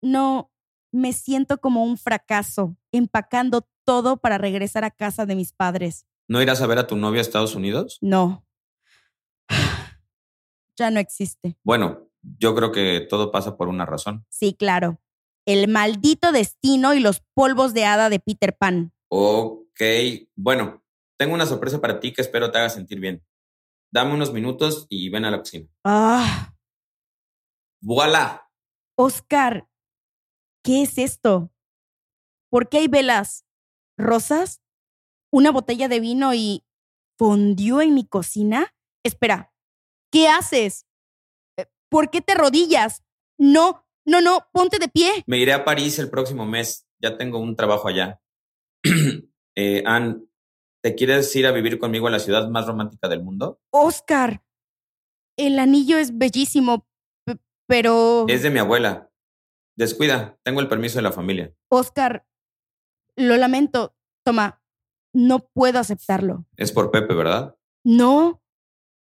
No, 0.02 0.54
me 0.94 1.12
siento 1.12 1.58
como 1.58 1.84
un 1.84 1.98
fracaso, 1.98 2.78
empacando 2.94 3.68
todo 3.84 4.16
para 4.16 4.38
regresar 4.38 4.86
a 4.86 4.92
casa 4.92 5.26
de 5.26 5.36
mis 5.36 5.52
padres. 5.52 6.06
¿No 6.30 6.42
irás 6.42 6.62
a 6.62 6.68
ver 6.68 6.80
a 6.80 6.88
tu 6.88 6.96
novia 6.96 7.20
a 7.20 7.24
Estados 7.24 7.56
Unidos? 7.56 7.98
No. 8.00 8.48
Ya 10.78 10.92
no 10.92 11.02
existe. 11.02 11.58
Bueno, 11.62 12.10
yo 12.22 12.56
creo 12.56 12.72
que 12.72 13.06
todo 13.10 13.34
pasa 13.34 13.58
por 13.58 13.68
una 13.68 13.86
razón. 13.86 14.26
Sí, 14.30 14.54
claro. 14.58 15.02
El 15.46 15.68
maldito 15.68 16.32
destino 16.32 16.94
y 16.94 17.02
los 17.02 17.22
polvos 17.34 17.74
de 17.74 17.84
hada 17.84 18.10
de 18.10 18.22
Peter 18.22 18.56
Pan. 18.58 18.94
Ok, 19.10 19.69
bueno, 20.36 20.84
tengo 21.18 21.34
una 21.34 21.46
sorpresa 21.46 21.82
para 21.82 22.00
ti 22.00 22.14
que 22.14 22.22
espero 22.22 22.52
te 22.52 22.58
haga 22.58 22.70
sentir 22.70 23.00
bien. 23.00 23.26
Dame 23.92 24.14
unos 24.14 24.34
minutos 24.34 24.86
y 24.90 25.10
ven 25.10 25.26
a 25.26 25.32
la 25.32 25.40
cocina. 25.40 25.68
Ah, 25.84 26.54
¡Voilà! 27.82 28.52
Oscar, 28.98 29.70
¿qué 30.64 30.84
es 30.84 30.98
esto? 30.98 31.52
¿Por 32.50 32.68
qué 32.68 32.80
hay 32.80 32.88
velas? 32.88 33.46
¿Rosas? 33.98 34.62
¿Una 35.32 35.52
botella 35.52 35.88
de 35.88 36.00
vino 36.00 36.34
y 36.34 36.66
fondió 37.18 37.82
en 37.82 37.94
mi 37.94 38.06
cocina? 38.06 38.76
Espera, 39.04 39.54
¿qué 40.12 40.28
haces? 40.28 40.86
Eh, 41.58 41.68
¿Por 41.90 42.10
qué 42.10 42.22
te 42.22 42.34
rodillas? 42.34 43.04
No, 43.38 43.88
no, 44.06 44.20
no, 44.20 44.48
ponte 44.52 44.80
de 44.80 44.90
pie. 44.90 45.24
Me 45.28 45.38
iré 45.38 45.54
a 45.54 45.64
París 45.64 45.98
el 46.00 46.10
próximo 46.10 46.46
mes. 46.46 46.86
Ya 47.02 47.18
tengo 47.18 47.40
un 47.40 47.56
trabajo 47.56 47.88
allá. 47.88 48.20
eh, 49.62 49.84
Ann, 49.86 50.26
¿te 50.82 50.96
quieres 50.96 51.36
ir 51.36 51.46
a 51.46 51.52
vivir 51.52 51.80
conmigo 51.80 52.08
a 52.08 52.12
la 52.12 52.20
ciudad 52.20 52.48
más 52.50 52.66
romántica 52.66 53.10
del 53.10 53.22
mundo? 53.22 53.60
Oscar, 53.72 54.42
el 55.38 55.60
anillo 55.60 55.98
es 55.98 56.18
bellísimo, 56.18 56.88
pero... 57.68 58.26
Es 58.30 58.42
de 58.42 58.52
mi 58.52 58.60
abuela. 58.60 59.12
Descuida, 59.76 60.40
tengo 60.44 60.62
el 60.62 60.70
permiso 60.70 60.98
de 60.98 61.02
la 61.02 61.12
familia. 61.12 61.54
Oscar, 61.70 62.26
lo 63.18 63.36
lamento. 63.36 63.98
Toma, 64.24 64.64
no 65.14 65.50
puedo 65.54 65.80
aceptarlo. 65.80 66.46
Es 66.56 66.72
por 66.72 66.90
Pepe, 66.90 67.14
¿verdad? 67.14 67.58
No. 67.84 68.42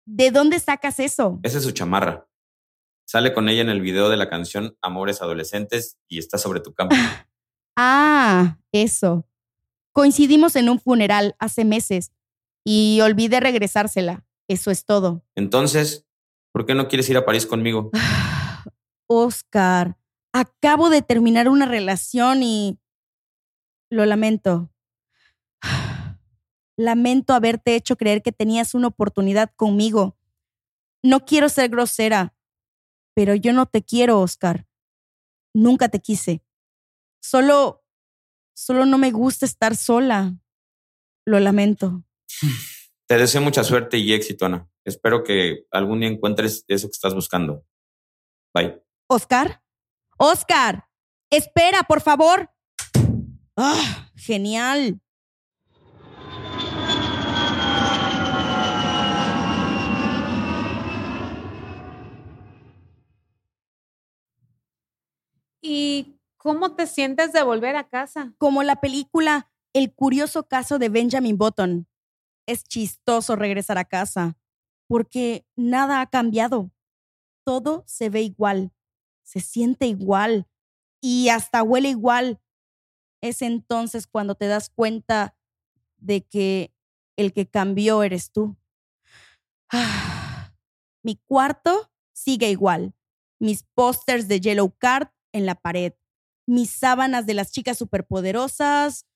¿De 0.06 0.30
dónde 0.30 0.58
sacas 0.60 0.98
eso? 0.98 1.40
Esa 1.42 1.58
es 1.58 1.64
su 1.64 1.72
chamarra. 1.72 2.26
Sale 3.06 3.34
con 3.34 3.50
ella 3.50 3.60
en 3.60 3.68
el 3.68 3.82
video 3.82 4.08
de 4.08 4.16
la 4.16 4.30
canción 4.30 4.78
Amores 4.80 5.20
Adolescentes 5.20 5.98
y 6.08 6.18
está 6.18 6.38
sobre 6.38 6.60
tu 6.60 6.72
cama. 6.72 6.90
Ah, 7.80 8.58
eso. 8.72 9.28
Coincidimos 9.98 10.54
en 10.54 10.68
un 10.68 10.78
funeral 10.78 11.34
hace 11.40 11.64
meses 11.64 12.12
y 12.64 13.00
olvidé 13.00 13.40
regresársela. 13.40 14.24
Eso 14.46 14.70
es 14.70 14.84
todo. 14.84 15.24
Entonces, 15.34 16.06
¿por 16.52 16.66
qué 16.66 16.76
no 16.76 16.86
quieres 16.86 17.10
ir 17.10 17.16
a 17.16 17.24
París 17.24 17.46
conmigo? 17.46 17.90
Oscar, 19.08 19.98
acabo 20.32 20.88
de 20.88 21.02
terminar 21.02 21.48
una 21.48 21.66
relación 21.66 22.44
y... 22.44 22.78
Lo 23.90 24.06
lamento. 24.06 24.72
Lamento 26.78 27.34
haberte 27.34 27.74
hecho 27.74 27.96
creer 27.96 28.22
que 28.22 28.30
tenías 28.30 28.74
una 28.74 28.86
oportunidad 28.86 29.50
conmigo. 29.56 30.16
No 31.02 31.24
quiero 31.24 31.48
ser 31.48 31.70
grosera, 31.70 32.36
pero 33.16 33.34
yo 33.34 33.52
no 33.52 33.66
te 33.66 33.82
quiero, 33.82 34.20
Oscar. 34.20 34.64
Nunca 35.52 35.88
te 35.88 35.98
quise. 35.98 36.44
Solo... 37.20 37.82
Solo 38.60 38.84
no 38.84 38.98
me 38.98 39.12
gusta 39.12 39.46
estar 39.46 39.76
sola. 39.76 40.34
Lo 41.24 41.38
lamento. 41.38 42.02
Te 43.06 43.16
deseo 43.16 43.40
mucha 43.40 43.62
suerte 43.62 43.98
y 43.98 44.12
éxito, 44.12 44.46
Ana. 44.46 44.68
Espero 44.84 45.22
que 45.22 45.64
algún 45.70 46.00
día 46.00 46.08
encuentres 46.08 46.64
eso 46.66 46.88
que 46.88 46.92
estás 46.92 47.14
buscando. 47.14 47.64
Bye. 48.52 48.82
¿Oscar? 49.08 49.62
¡Oscar! 50.18 50.88
¡Espera, 51.30 51.84
por 51.84 52.00
favor! 52.00 52.50
¡Ah! 53.56 54.10
¡Genial! 54.16 55.00
¿Y 65.62 66.17
cómo 66.38 66.74
te 66.74 66.86
sientes 66.86 67.32
de 67.32 67.42
volver 67.42 67.76
a 67.76 67.88
casa? 67.88 68.32
Como 68.38 68.62
la 68.62 68.76
película 68.76 69.50
El 69.74 69.92
curioso 69.92 70.48
caso 70.48 70.78
de 70.78 70.88
Benjamin 70.88 71.36
Button. 71.36 71.86
Es 72.46 72.64
chistoso 72.64 73.36
regresar 73.36 73.76
a 73.76 73.84
casa, 73.84 74.38
porque 74.86 75.46
nada 75.56 76.00
ha 76.00 76.06
cambiado. 76.06 76.72
Todo 77.44 77.84
se 77.86 78.08
ve 78.08 78.22
igual, 78.22 78.72
se 79.22 79.40
siente 79.40 79.86
igual 79.86 80.48
y 81.02 81.28
hasta 81.28 81.62
huele 81.62 81.90
igual. 81.90 82.40
Es 83.20 83.42
entonces 83.42 84.06
cuando 84.06 84.34
te 84.34 84.46
das 84.46 84.70
cuenta 84.70 85.36
de 85.98 86.22
que 86.22 86.72
el 87.16 87.32
que 87.34 87.46
cambió 87.46 88.02
eres 88.02 88.32
tú. 88.32 88.56
Mi 91.02 91.16
cuarto 91.26 91.90
sigue 92.14 92.50
igual. 92.50 92.94
Mis 93.38 93.64
pósters 93.74 94.28
de 94.28 94.40
Yellow 94.40 94.74
Card 94.78 95.08
en 95.32 95.44
la 95.44 95.54
pared. 95.54 95.92
Mis 96.48 96.70
sábanas 96.70 97.26
de 97.26 97.34
las 97.34 97.52
chicas 97.52 97.78
superpoderosas. 97.78 99.06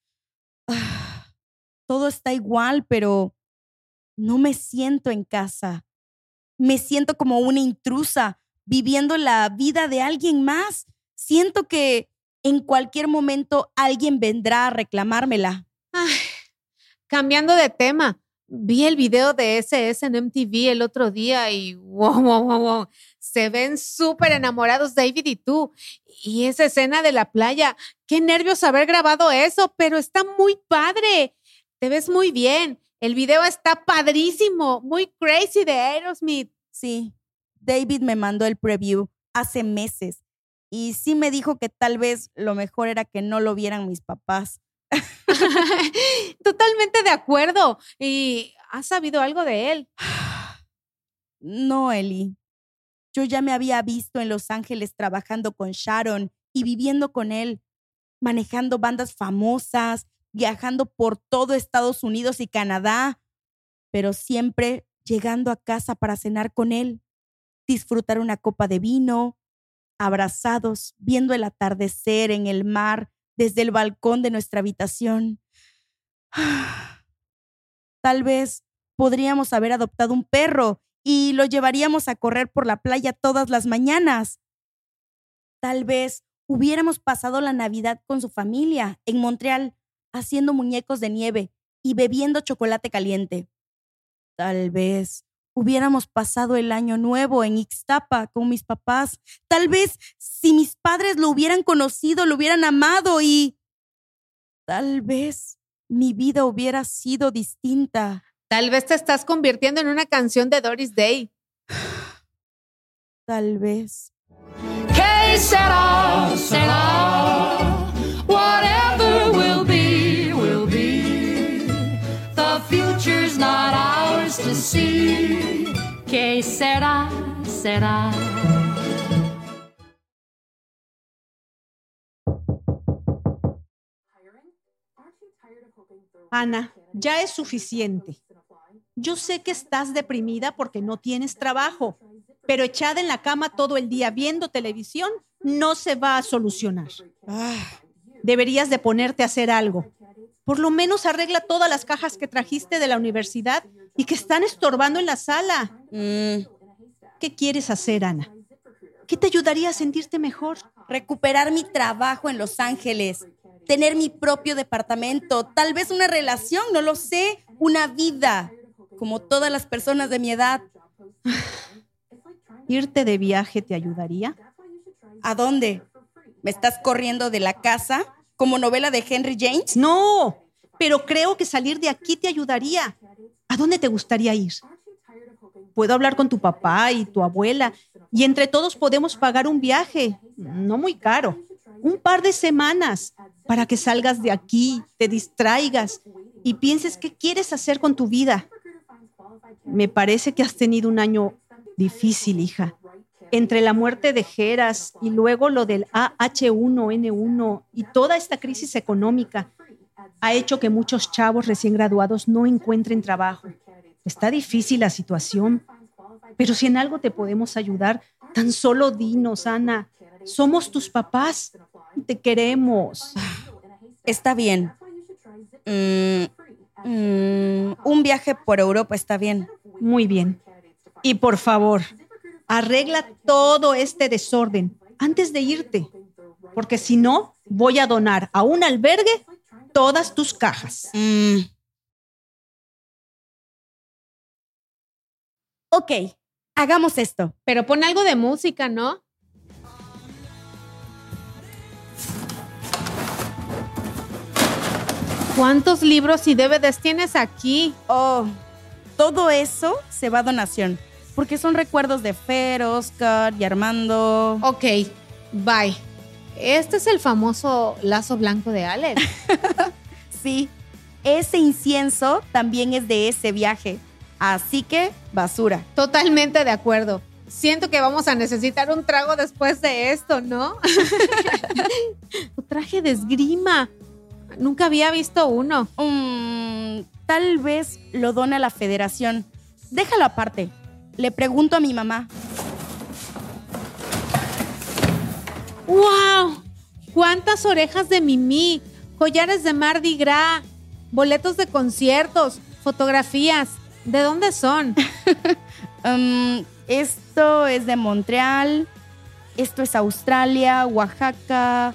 Todo 1.89 2.09
está 2.09 2.33
igual, 2.33 2.85
pero 2.85 3.35
no 4.17 4.39
me 4.39 4.55
siento 4.55 5.11
en 5.11 5.25
casa. 5.25 5.85
Me 6.59 6.79
siento 6.79 7.17
como 7.17 7.39
una 7.39 7.61
intrusa, 7.61 8.39
viviendo 8.65 9.17
la 9.17 9.49
vida 9.49 9.89
de 9.89 10.03
alguien 10.03 10.45
más. 10.45 10.87
Siento 11.15 11.67
que 11.67 12.09
en 12.43 12.61
cualquier 12.61 13.09
momento 13.09 13.73
alguien 13.77 14.21
vendrá 14.21 14.67
a 14.67 14.71
reclamármela. 14.71 15.67
Cambiando 17.07 17.55
de 17.55 17.71
tema, 17.71 18.21
vi 18.47 18.85
el 18.85 18.97
video 18.97 19.33
de 19.33 19.59
SS 19.59 20.07
en 20.07 20.27
MTV 20.27 20.71
el 20.71 20.83
otro 20.83 21.11
día 21.11 21.51
y 21.51 21.75
wow, 21.75 22.23
wow, 22.23 22.45
wow, 22.45 22.59
wow. 22.59 22.89
Se 23.23 23.51
ven 23.51 23.79
súper 23.79 24.33
enamorados 24.33 24.97
David 24.97 25.27
y 25.27 25.37
tú. 25.37 25.73
Y 26.25 26.47
esa 26.47 26.65
escena 26.65 27.03
de 27.03 27.13
la 27.13 27.31
playa, 27.31 27.77
qué 28.07 28.21
nervios 28.21 28.65
haber 28.65 28.87
grabado 28.87 29.31
eso, 29.31 29.73
pero 29.77 29.97
está 29.97 30.25
muy 30.37 30.59
padre. 30.67 31.37
Te 31.79 31.89
ves 31.89 32.09
muy 32.09 32.33
bien. 32.33 32.81
El 33.01 33.15
video 33.15 33.45
está 33.45 33.85
padrísimo, 33.85 34.81
muy 34.81 35.07
crazy 35.21 35.65
de 35.65 35.73
Aerosmith. 35.73 36.53
Sí, 36.73 37.15
David 37.61 38.01
me 38.01 38.17
mandó 38.17 38.45
el 38.45 38.57
preview 38.57 39.09
hace 39.33 39.63
meses 39.63 40.25
y 40.69 40.95
sí 40.95 41.15
me 41.15 41.31
dijo 41.31 41.59
que 41.59 41.69
tal 41.69 41.99
vez 41.99 42.31
lo 42.35 42.57
mejor 42.57 42.89
era 42.89 43.05
que 43.05 43.23
no 43.23 43.39
lo 43.39 43.55
vieran 43.55 43.87
mis 43.87 44.01
papás. 44.01 44.61
Totalmente 46.45 47.03
de 47.05 47.11
acuerdo. 47.11 47.79
¿Y 48.01 48.55
has 48.71 48.87
sabido 48.87 49.21
algo 49.21 49.45
de 49.45 49.73
él? 49.73 49.89
No, 51.45 51.91
Eli. 51.91 52.37
Yo 53.15 53.25
ya 53.25 53.43
me 53.43 53.53
había 53.53 53.83
visto 53.83 54.21
en 54.21 54.29
Los 54.29 54.51
Ángeles 54.51 54.95
trabajando 54.95 55.53
con 55.53 55.73
Sharon 55.73 56.33
y 56.53 56.65
viviendo 56.65 57.13
con 57.13 57.31
él, 57.33 57.61
manejando 58.21 58.79
bandas 58.79 59.15
famosas, 59.15 60.07
viajando 60.33 60.87
por 60.87 61.19
todo 61.19 61.55
Estados 61.55 62.03
Unidos 62.03 62.41
y 62.41 62.49
Canadá, 62.49 63.21
pero 63.91 64.13
siempre 64.13 64.87
llegando 65.05 65.51
a 65.51 65.57
casa 65.57 65.95
para 65.95 66.17
cenar 66.17 66.55
con 66.55 66.73
él, 66.73 67.03
disfrutar 67.67 68.19
una 68.19 68.37
copa 68.37 68.67
de 68.69 68.79
vino, 68.79 69.37
abrazados, 69.99 70.95
viendo 70.99 71.35
el 71.35 71.45
atardecer 71.45 72.31
en 72.31 72.47
el 72.47 72.65
mar 72.65 73.11
desde 73.37 73.63
el 73.63 73.71
balcón 73.71 74.23
de 74.23 74.31
nuestra 74.31 74.61
habitación. 74.61 75.41
Tal 78.03 78.23
vez 78.23 78.65
podríamos 78.97 79.53
haber 79.53 79.73
adoptado 79.73 80.15
un 80.15 80.25
perro 80.25 80.83
y 81.05 81.33
lo 81.33 81.45
llevaríamos 81.45 82.09
a 82.09 82.15
correr 82.15 82.51
por 82.51 82.67
la 82.67 82.79
playa 82.79 83.13
todas 83.13 83.51
las 83.51 83.67
mañanas. 83.67 84.41
Tal 85.61 85.85
vez 85.85 86.25
hubiéramos 86.49 86.99
pasado 86.99 87.41
la 87.41 87.53
Navidad 87.53 88.03
con 88.07 88.21
su 88.21 88.29
familia 88.29 89.01
en 89.07 89.19
Montreal, 89.19 89.75
haciendo 90.13 90.53
muñecos 90.53 91.01
de 91.01 91.11
nieve 91.11 91.53
y 91.83 91.95
bebiendo 91.95 92.41
chocolate 92.41 92.91
caliente. 92.91 93.49
Tal 94.37 94.71
vez 94.71 95.25
hubiéramos 95.55 96.07
pasado 96.07 96.57
el 96.57 96.73
año 96.73 96.97
nuevo 96.97 97.45
en 97.45 97.59
Ixtapa 97.59 98.27
con 98.29 98.49
mis 98.49 98.65
papás. 98.65 99.21
Tal 99.49 99.69
vez 99.69 99.99
si 100.19 100.53
mis 100.53 100.77
padres 100.77 101.17
lo 101.17 101.29
hubieran 101.29 101.63
conocido, 101.63 102.27
lo 102.27 102.37
hubieran 102.37 102.65
amado 102.65 103.21
y 103.21 103.59
tal 104.67 105.03
vez 105.03 105.59
mi 105.89 106.13
vida 106.13 106.45
hubiera 106.45 106.85
sido 106.85 107.31
distinta. 107.31 108.25
Tal 108.53 108.69
vez 108.69 108.85
te 108.85 108.95
estás 108.95 109.25
convirtiendo 109.25 109.81
en 109.81 109.87
una 109.87 110.05
canción 110.05 110.51
de 110.51 110.61
Doris 110.61 110.95
Day. 110.95 111.31
Tal 113.25 113.57
vez. 113.57 114.13
Que 114.95 115.39
será, 115.39 116.31
será. 116.37 117.91
Whatever 118.27 119.31
will 119.33 119.65
be, 119.65 120.35
will 120.35 120.67
be. 120.67 121.67
The 122.35 122.61
future's 122.69 123.39
not 123.39 123.73
ours 123.73 124.37
to 124.37 124.55
see. 124.55 125.73
Que 126.07 126.43
será, 126.43 127.09
será. 127.47 128.13
Ana, 136.31 136.75
ya 136.93 137.23
es 137.23 137.31
suficiente. 137.31 138.22
Yo 139.03 139.17
sé 139.17 139.43
que 139.43 139.51
estás 139.51 139.93
deprimida 139.95 140.55
porque 140.55 140.81
no 140.81 140.97
tienes 140.97 141.37
trabajo, 141.37 141.99
pero 142.47 142.63
echada 142.63 143.01
en 143.01 143.09
la 143.09 143.21
cama 143.21 143.49
todo 143.51 143.77
el 143.77 143.89
día 143.89 144.11
viendo 144.11 144.49
televisión 144.49 145.11
no 145.41 145.75
se 145.75 145.97
va 145.97 146.19
a 146.19 146.23
solucionar. 146.23 146.89
Ah, 147.27 147.65
Deberías 148.23 148.71
de 148.71 148.79
ponerte 148.79 149.25
a 149.25 149.27
hacer 149.27 149.51
algo. 149.51 149.93
Por 150.45 150.61
lo 150.61 150.71
menos 150.71 151.05
arregla 151.07 151.41
todas 151.41 151.69
las 151.69 151.85
cajas 151.85 152.17
que 152.17 152.29
trajiste 152.29 152.79
de 152.79 152.87
la 152.87 152.97
universidad 152.97 153.65
y 153.97 154.05
que 154.05 154.15
están 154.15 154.45
estorbando 154.45 155.01
en 155.01 155.07
la 155.07 155.17
sala. 155.17 155.77
mm, 155.91 156.47
¿Qué 157.19 157.35
quieres 157.35 157.71
hacer, 157.71 158.05
Ana? 158.05 158.33
¿Qué 159.09 159.17
te 159.17 159.27
ayudaría 159.27 159.71
a 159.71 159.73
sentirte 159.73 160.21
mejor? 160.21 160.59
recuperar 160.89 161.51
mi 161.53 161.65
trabajo 161.65 162.29
en 162.29 162.39
Los 162.39 162.61
Ángeles, 162.61 163.27
tener 163.67 163.97
mi 163.97 164.09
propio 164.11 164.55
departamento, 164.55 165.45
tal 165.47 165.73
vez 165.75 165.91
una 165.91 166.07
relación, 166.07 166.63
no 166.73 166.83
lo 166.83 166.95
sé, 166.95 167.45
una 167.59 167.87
vida, 167.87 168.53
como 169.03 169.19
todas 169.19 169.51
las 169.51 169.67
personas 169.67 170.11
de 170.11 170.21
mi 170.21 170.31
edad. 170.31 170.63
¿Irte 172.69 173.05
de 173.05 173.19
viaje 173.19 173.61
te 173.61 173.75
ayudaría? 173.75 174.37
¿A 175.25 175.35
dónde? 175.35 175.83
¿Me 176.41 176.53
estás 176.53 176.79
corriendo 176.85 177.29
de 177.29 177.41
la 177.41 177.55
casa 177.55 178.15
como 178.37 178.61
novela 178.61 178.93
de 178.93 179.05
Henry 179.11 179.37
James? 179.37 179.77
No, 179.77 180.37
pero 180.79 181.05
creo 181.05 181.37
que 181.37 181.45
salir 181.45 181.81
de 181.81 181.89
aquí 181.89 182.17
te 182.17 182.29
ayudaría. 182.29 182.97
¿A 183.49 183.57
dónde 183.57 183.81
te 183.81 183.89
gustaría 183.89 184.37
ir? 184.37 184.53
Puedo 185.75 185.95
hablar 185.95 186.15
con 186.15 186.29
tu 186.29 186.39
papá 186.39 186.93
y 186.93 187.05
tu 187.05 187.25
abuela 187.25 187.73
y 188.13 188.23
entre 188.23 188.47
todos 188.47 188.77
podemos 188.77 189.17
pagar 189.17 189.49
un 189.49 189.61
viaje, 189.61 190.17
no 190.37 190.79
muy 190.79 190.95
caro, 190.95 191.45
un 191.81 191.99
par 191.99 192.23
de 192.23 192.33
semanas 192.33 193.15
para 193.49 193.67
que 193.67 193.77
salgas 193.77 194.23
de 194.23 194.31
aquí, 194.31 194.81
te 194.97 195.09
distraigas 195.09 196.03
y 196.45 196.55
pienses 196.55 196.97
qué 196.97 197.13
quieres 197.13 197.53
hacer 197.53 197.81
con 197.81 197.97
tu 197.97 198.07
vida. 198.07 198.49
Me 199.65 199.89
parece 199.89 200.33
que 200.33 200.43
has 200.43 200.57
tenido 200.57 200.89
un 200.89 200.99
año 200.99 201.35
difícil, 201.77 202.41
hija. 202.41 202.77
Entre 203.31 203.61
la 203.61 203.73
muerte 203.73 204.13
de 204.13 204.25
Geras 204.25 204.93
y 205.01 205.11
luego 205.11 205.49
lo 205.49 205.65
del 205.65 205.87
AH1N1 205.93 207.63
y 207.73 207.85
toda 207.85 208.17
esta 208.17 208.39
crisis 208.39 208.75
económica, 208.77 209.51
ha 210.21 210.35
hecho 210.35 210.61
que 210.61 210.71
muchos 210.71 211.11
chavos 211.11 211.47
recién 211.47 211.75
graduados 211.75 212.29
no 212.29 212.47
encuentren 212.47 213.03
trabajo. 213.03 213.49
Está 214.05 214.31
difícil 214.31 214.81
la 214.81 214.91
situación, 214.91 215.65
pero 216.37 216.55
si 216.55 216.67
en 216.67 216.77
algo 216.77 216.99
te 216.99 217.11
podemos 217.11 217.57
ayudar, 217.57 218.03
tan 218.35 218.53
solo 218.53 218.91
dinos, 218.91 219.47
Ana. 219.47 219.89
Somos 220.25 220.71
tus 220.71 220.89
papás 220.89 221.53
y 221.97 222.03
te 222.03 222.21
queremos. 222.21 223.15
Está 224.05 224.35
bien. 224.35 224.73
Mm, 225.67 226.25
mm, 226.85 227.75
un 227.85 228.03
viaje 228.03 228.35
por 228.35 228.61
Europa 228.61 228.95
está 228.95 229.19
bien. 229.19 229.49
Muy 229.81 230.07
bien. 230.07 230.41
Y 231.03 231.15
por 231.15 231.37
favor, 231.37 231.83
arregla 232.47 233.09
todo 233.25 233.75
este 233.75 234.09
desorden 234.09 234.79
antes 234.99 235.33
de 235.33 235.41
irte, 235.41 235.89
porque 236.55 236.79
si 236.79 236.97
no, 236.97 237.35
voy 237.47 237.79
a 237.79 237.87
donar 237.87 238.31
a 238.33 238.43
un 238.43 238.63
albergue 238.63 239.25
todas 239.73 240.15
tus 240.15 240.33
cajas. 240.33 240.91
Mm. 240.93 241.41
Ok, 245.71 245.91
hagamos 246.55 246.99
esto. 246.99 247.35
Pero 247.45 247.65
pon 247.65 247.83
algo 247.83 248.03
de 248.05 248.15
música, 248.15 248.69
¿no? 248.69 249.03
¿Cuántos 255.37 255.81
libros 255.83 256.29
y 256.29 256.35
DVDs 256.35 256.79
tienes 256.79 257.17
aquí? 257.17 257.75
Oh, 257.87 258.27
todo 258.99 259.31
eso 259.31 259.77
se 259.89 260.11
va 260.11 260.19
a 260.19 260.23
donación, 260.23 260.79
porque 261.15 261.39
son 261.39 261.55
recuerdos 261.55 262.03
de 262.03 262.13
Fer, 262.13 262.63
Oscar 262.63 263.33
y 263.39 263.45
Armando. 263.45 264.39
Ok, 264.43 264.65
bye. 265.33 265.75
Este 266.39 266.77
es 266.77 266.87
el 266.87 267.01
famoso 267.01 267.77
lazo 267.83 268.17
blanco 268.17 268.51
de 268.51 268.65
Alex. 268.65 269.03
Sí, 270.23 270.49
ese 271.03 271.37
incienso 271.37 272.23
también 272.31 272.75
es 272.75 272.87
de 272.87 273.09
ese 273.09 273.33
viaje. 273.33 273.81
Así 274.21 274.63
que, 274.63 274.93
basura. 275.13 275.65
Totalmente 275.75 276.45
de 276.45 276.53
acuerdo. 276.53 277.03
Siento 277.27 277.71
que 277.71 277.81
vamos 277.81 278.07
a 278.07 278.15
necesitar 278.15 278.71
un 278.71 278.85
trago 278.85 279.17
después 279.17 279.61
de 279.61 279.91
esto, 279.91 280.21
¿no? 280.21 280.59
tu 282.37 282.43
traje 282.49 282.83
de 282.83 282.91
esgrima. 282.93 283.69
Nunca 284.43 284.67
había 284.67 284.91
visto 284.91 285.29
uno. 285.29 285.69
Mm, 285.77 286.81
tal 287.07 287.39
vez 287.39 287.79
lo 287.93 288.13
done 288.13 288.35
a 288.35 288.39
la 288.41 288.51
federación. 288.51 289.25
Déjalo 289.71 290.05
aparte. 290.05 290.49
Le 290.97 291.13
pregunto 291.13 291.55
a 291.55 291.61
mi 291.61 291.73
mamá. 291.73 292.09
¡Wow! 295.69 296.43
¿Cuántas 296.93 297.47
orejas 297.47 297.89
de 297.89 298.01
Mimi? 298.01 298.61
Collares 298.99 299.45
de 299.45 299.53
Mardi 299.53 299.97
Gras, 299.97 300.43
boletos 300.91 301.37
de 301.37 301.47
conciertos, 301.47 302.41
fotografías. 302.65 303.49
¿De 303.85 304.01
dónde 304.01 304.33
son? 304.33 304.75
Um, 305.85 306.45
esto 306.69 307.49
es 307.49 307.67
de 307.67 307.75
Montreal, 307.75 308.69
esto 309.37 309.63
es 309.63 309.75
Australia, 309.75 310.65
Oaxaca, 310.65 311.75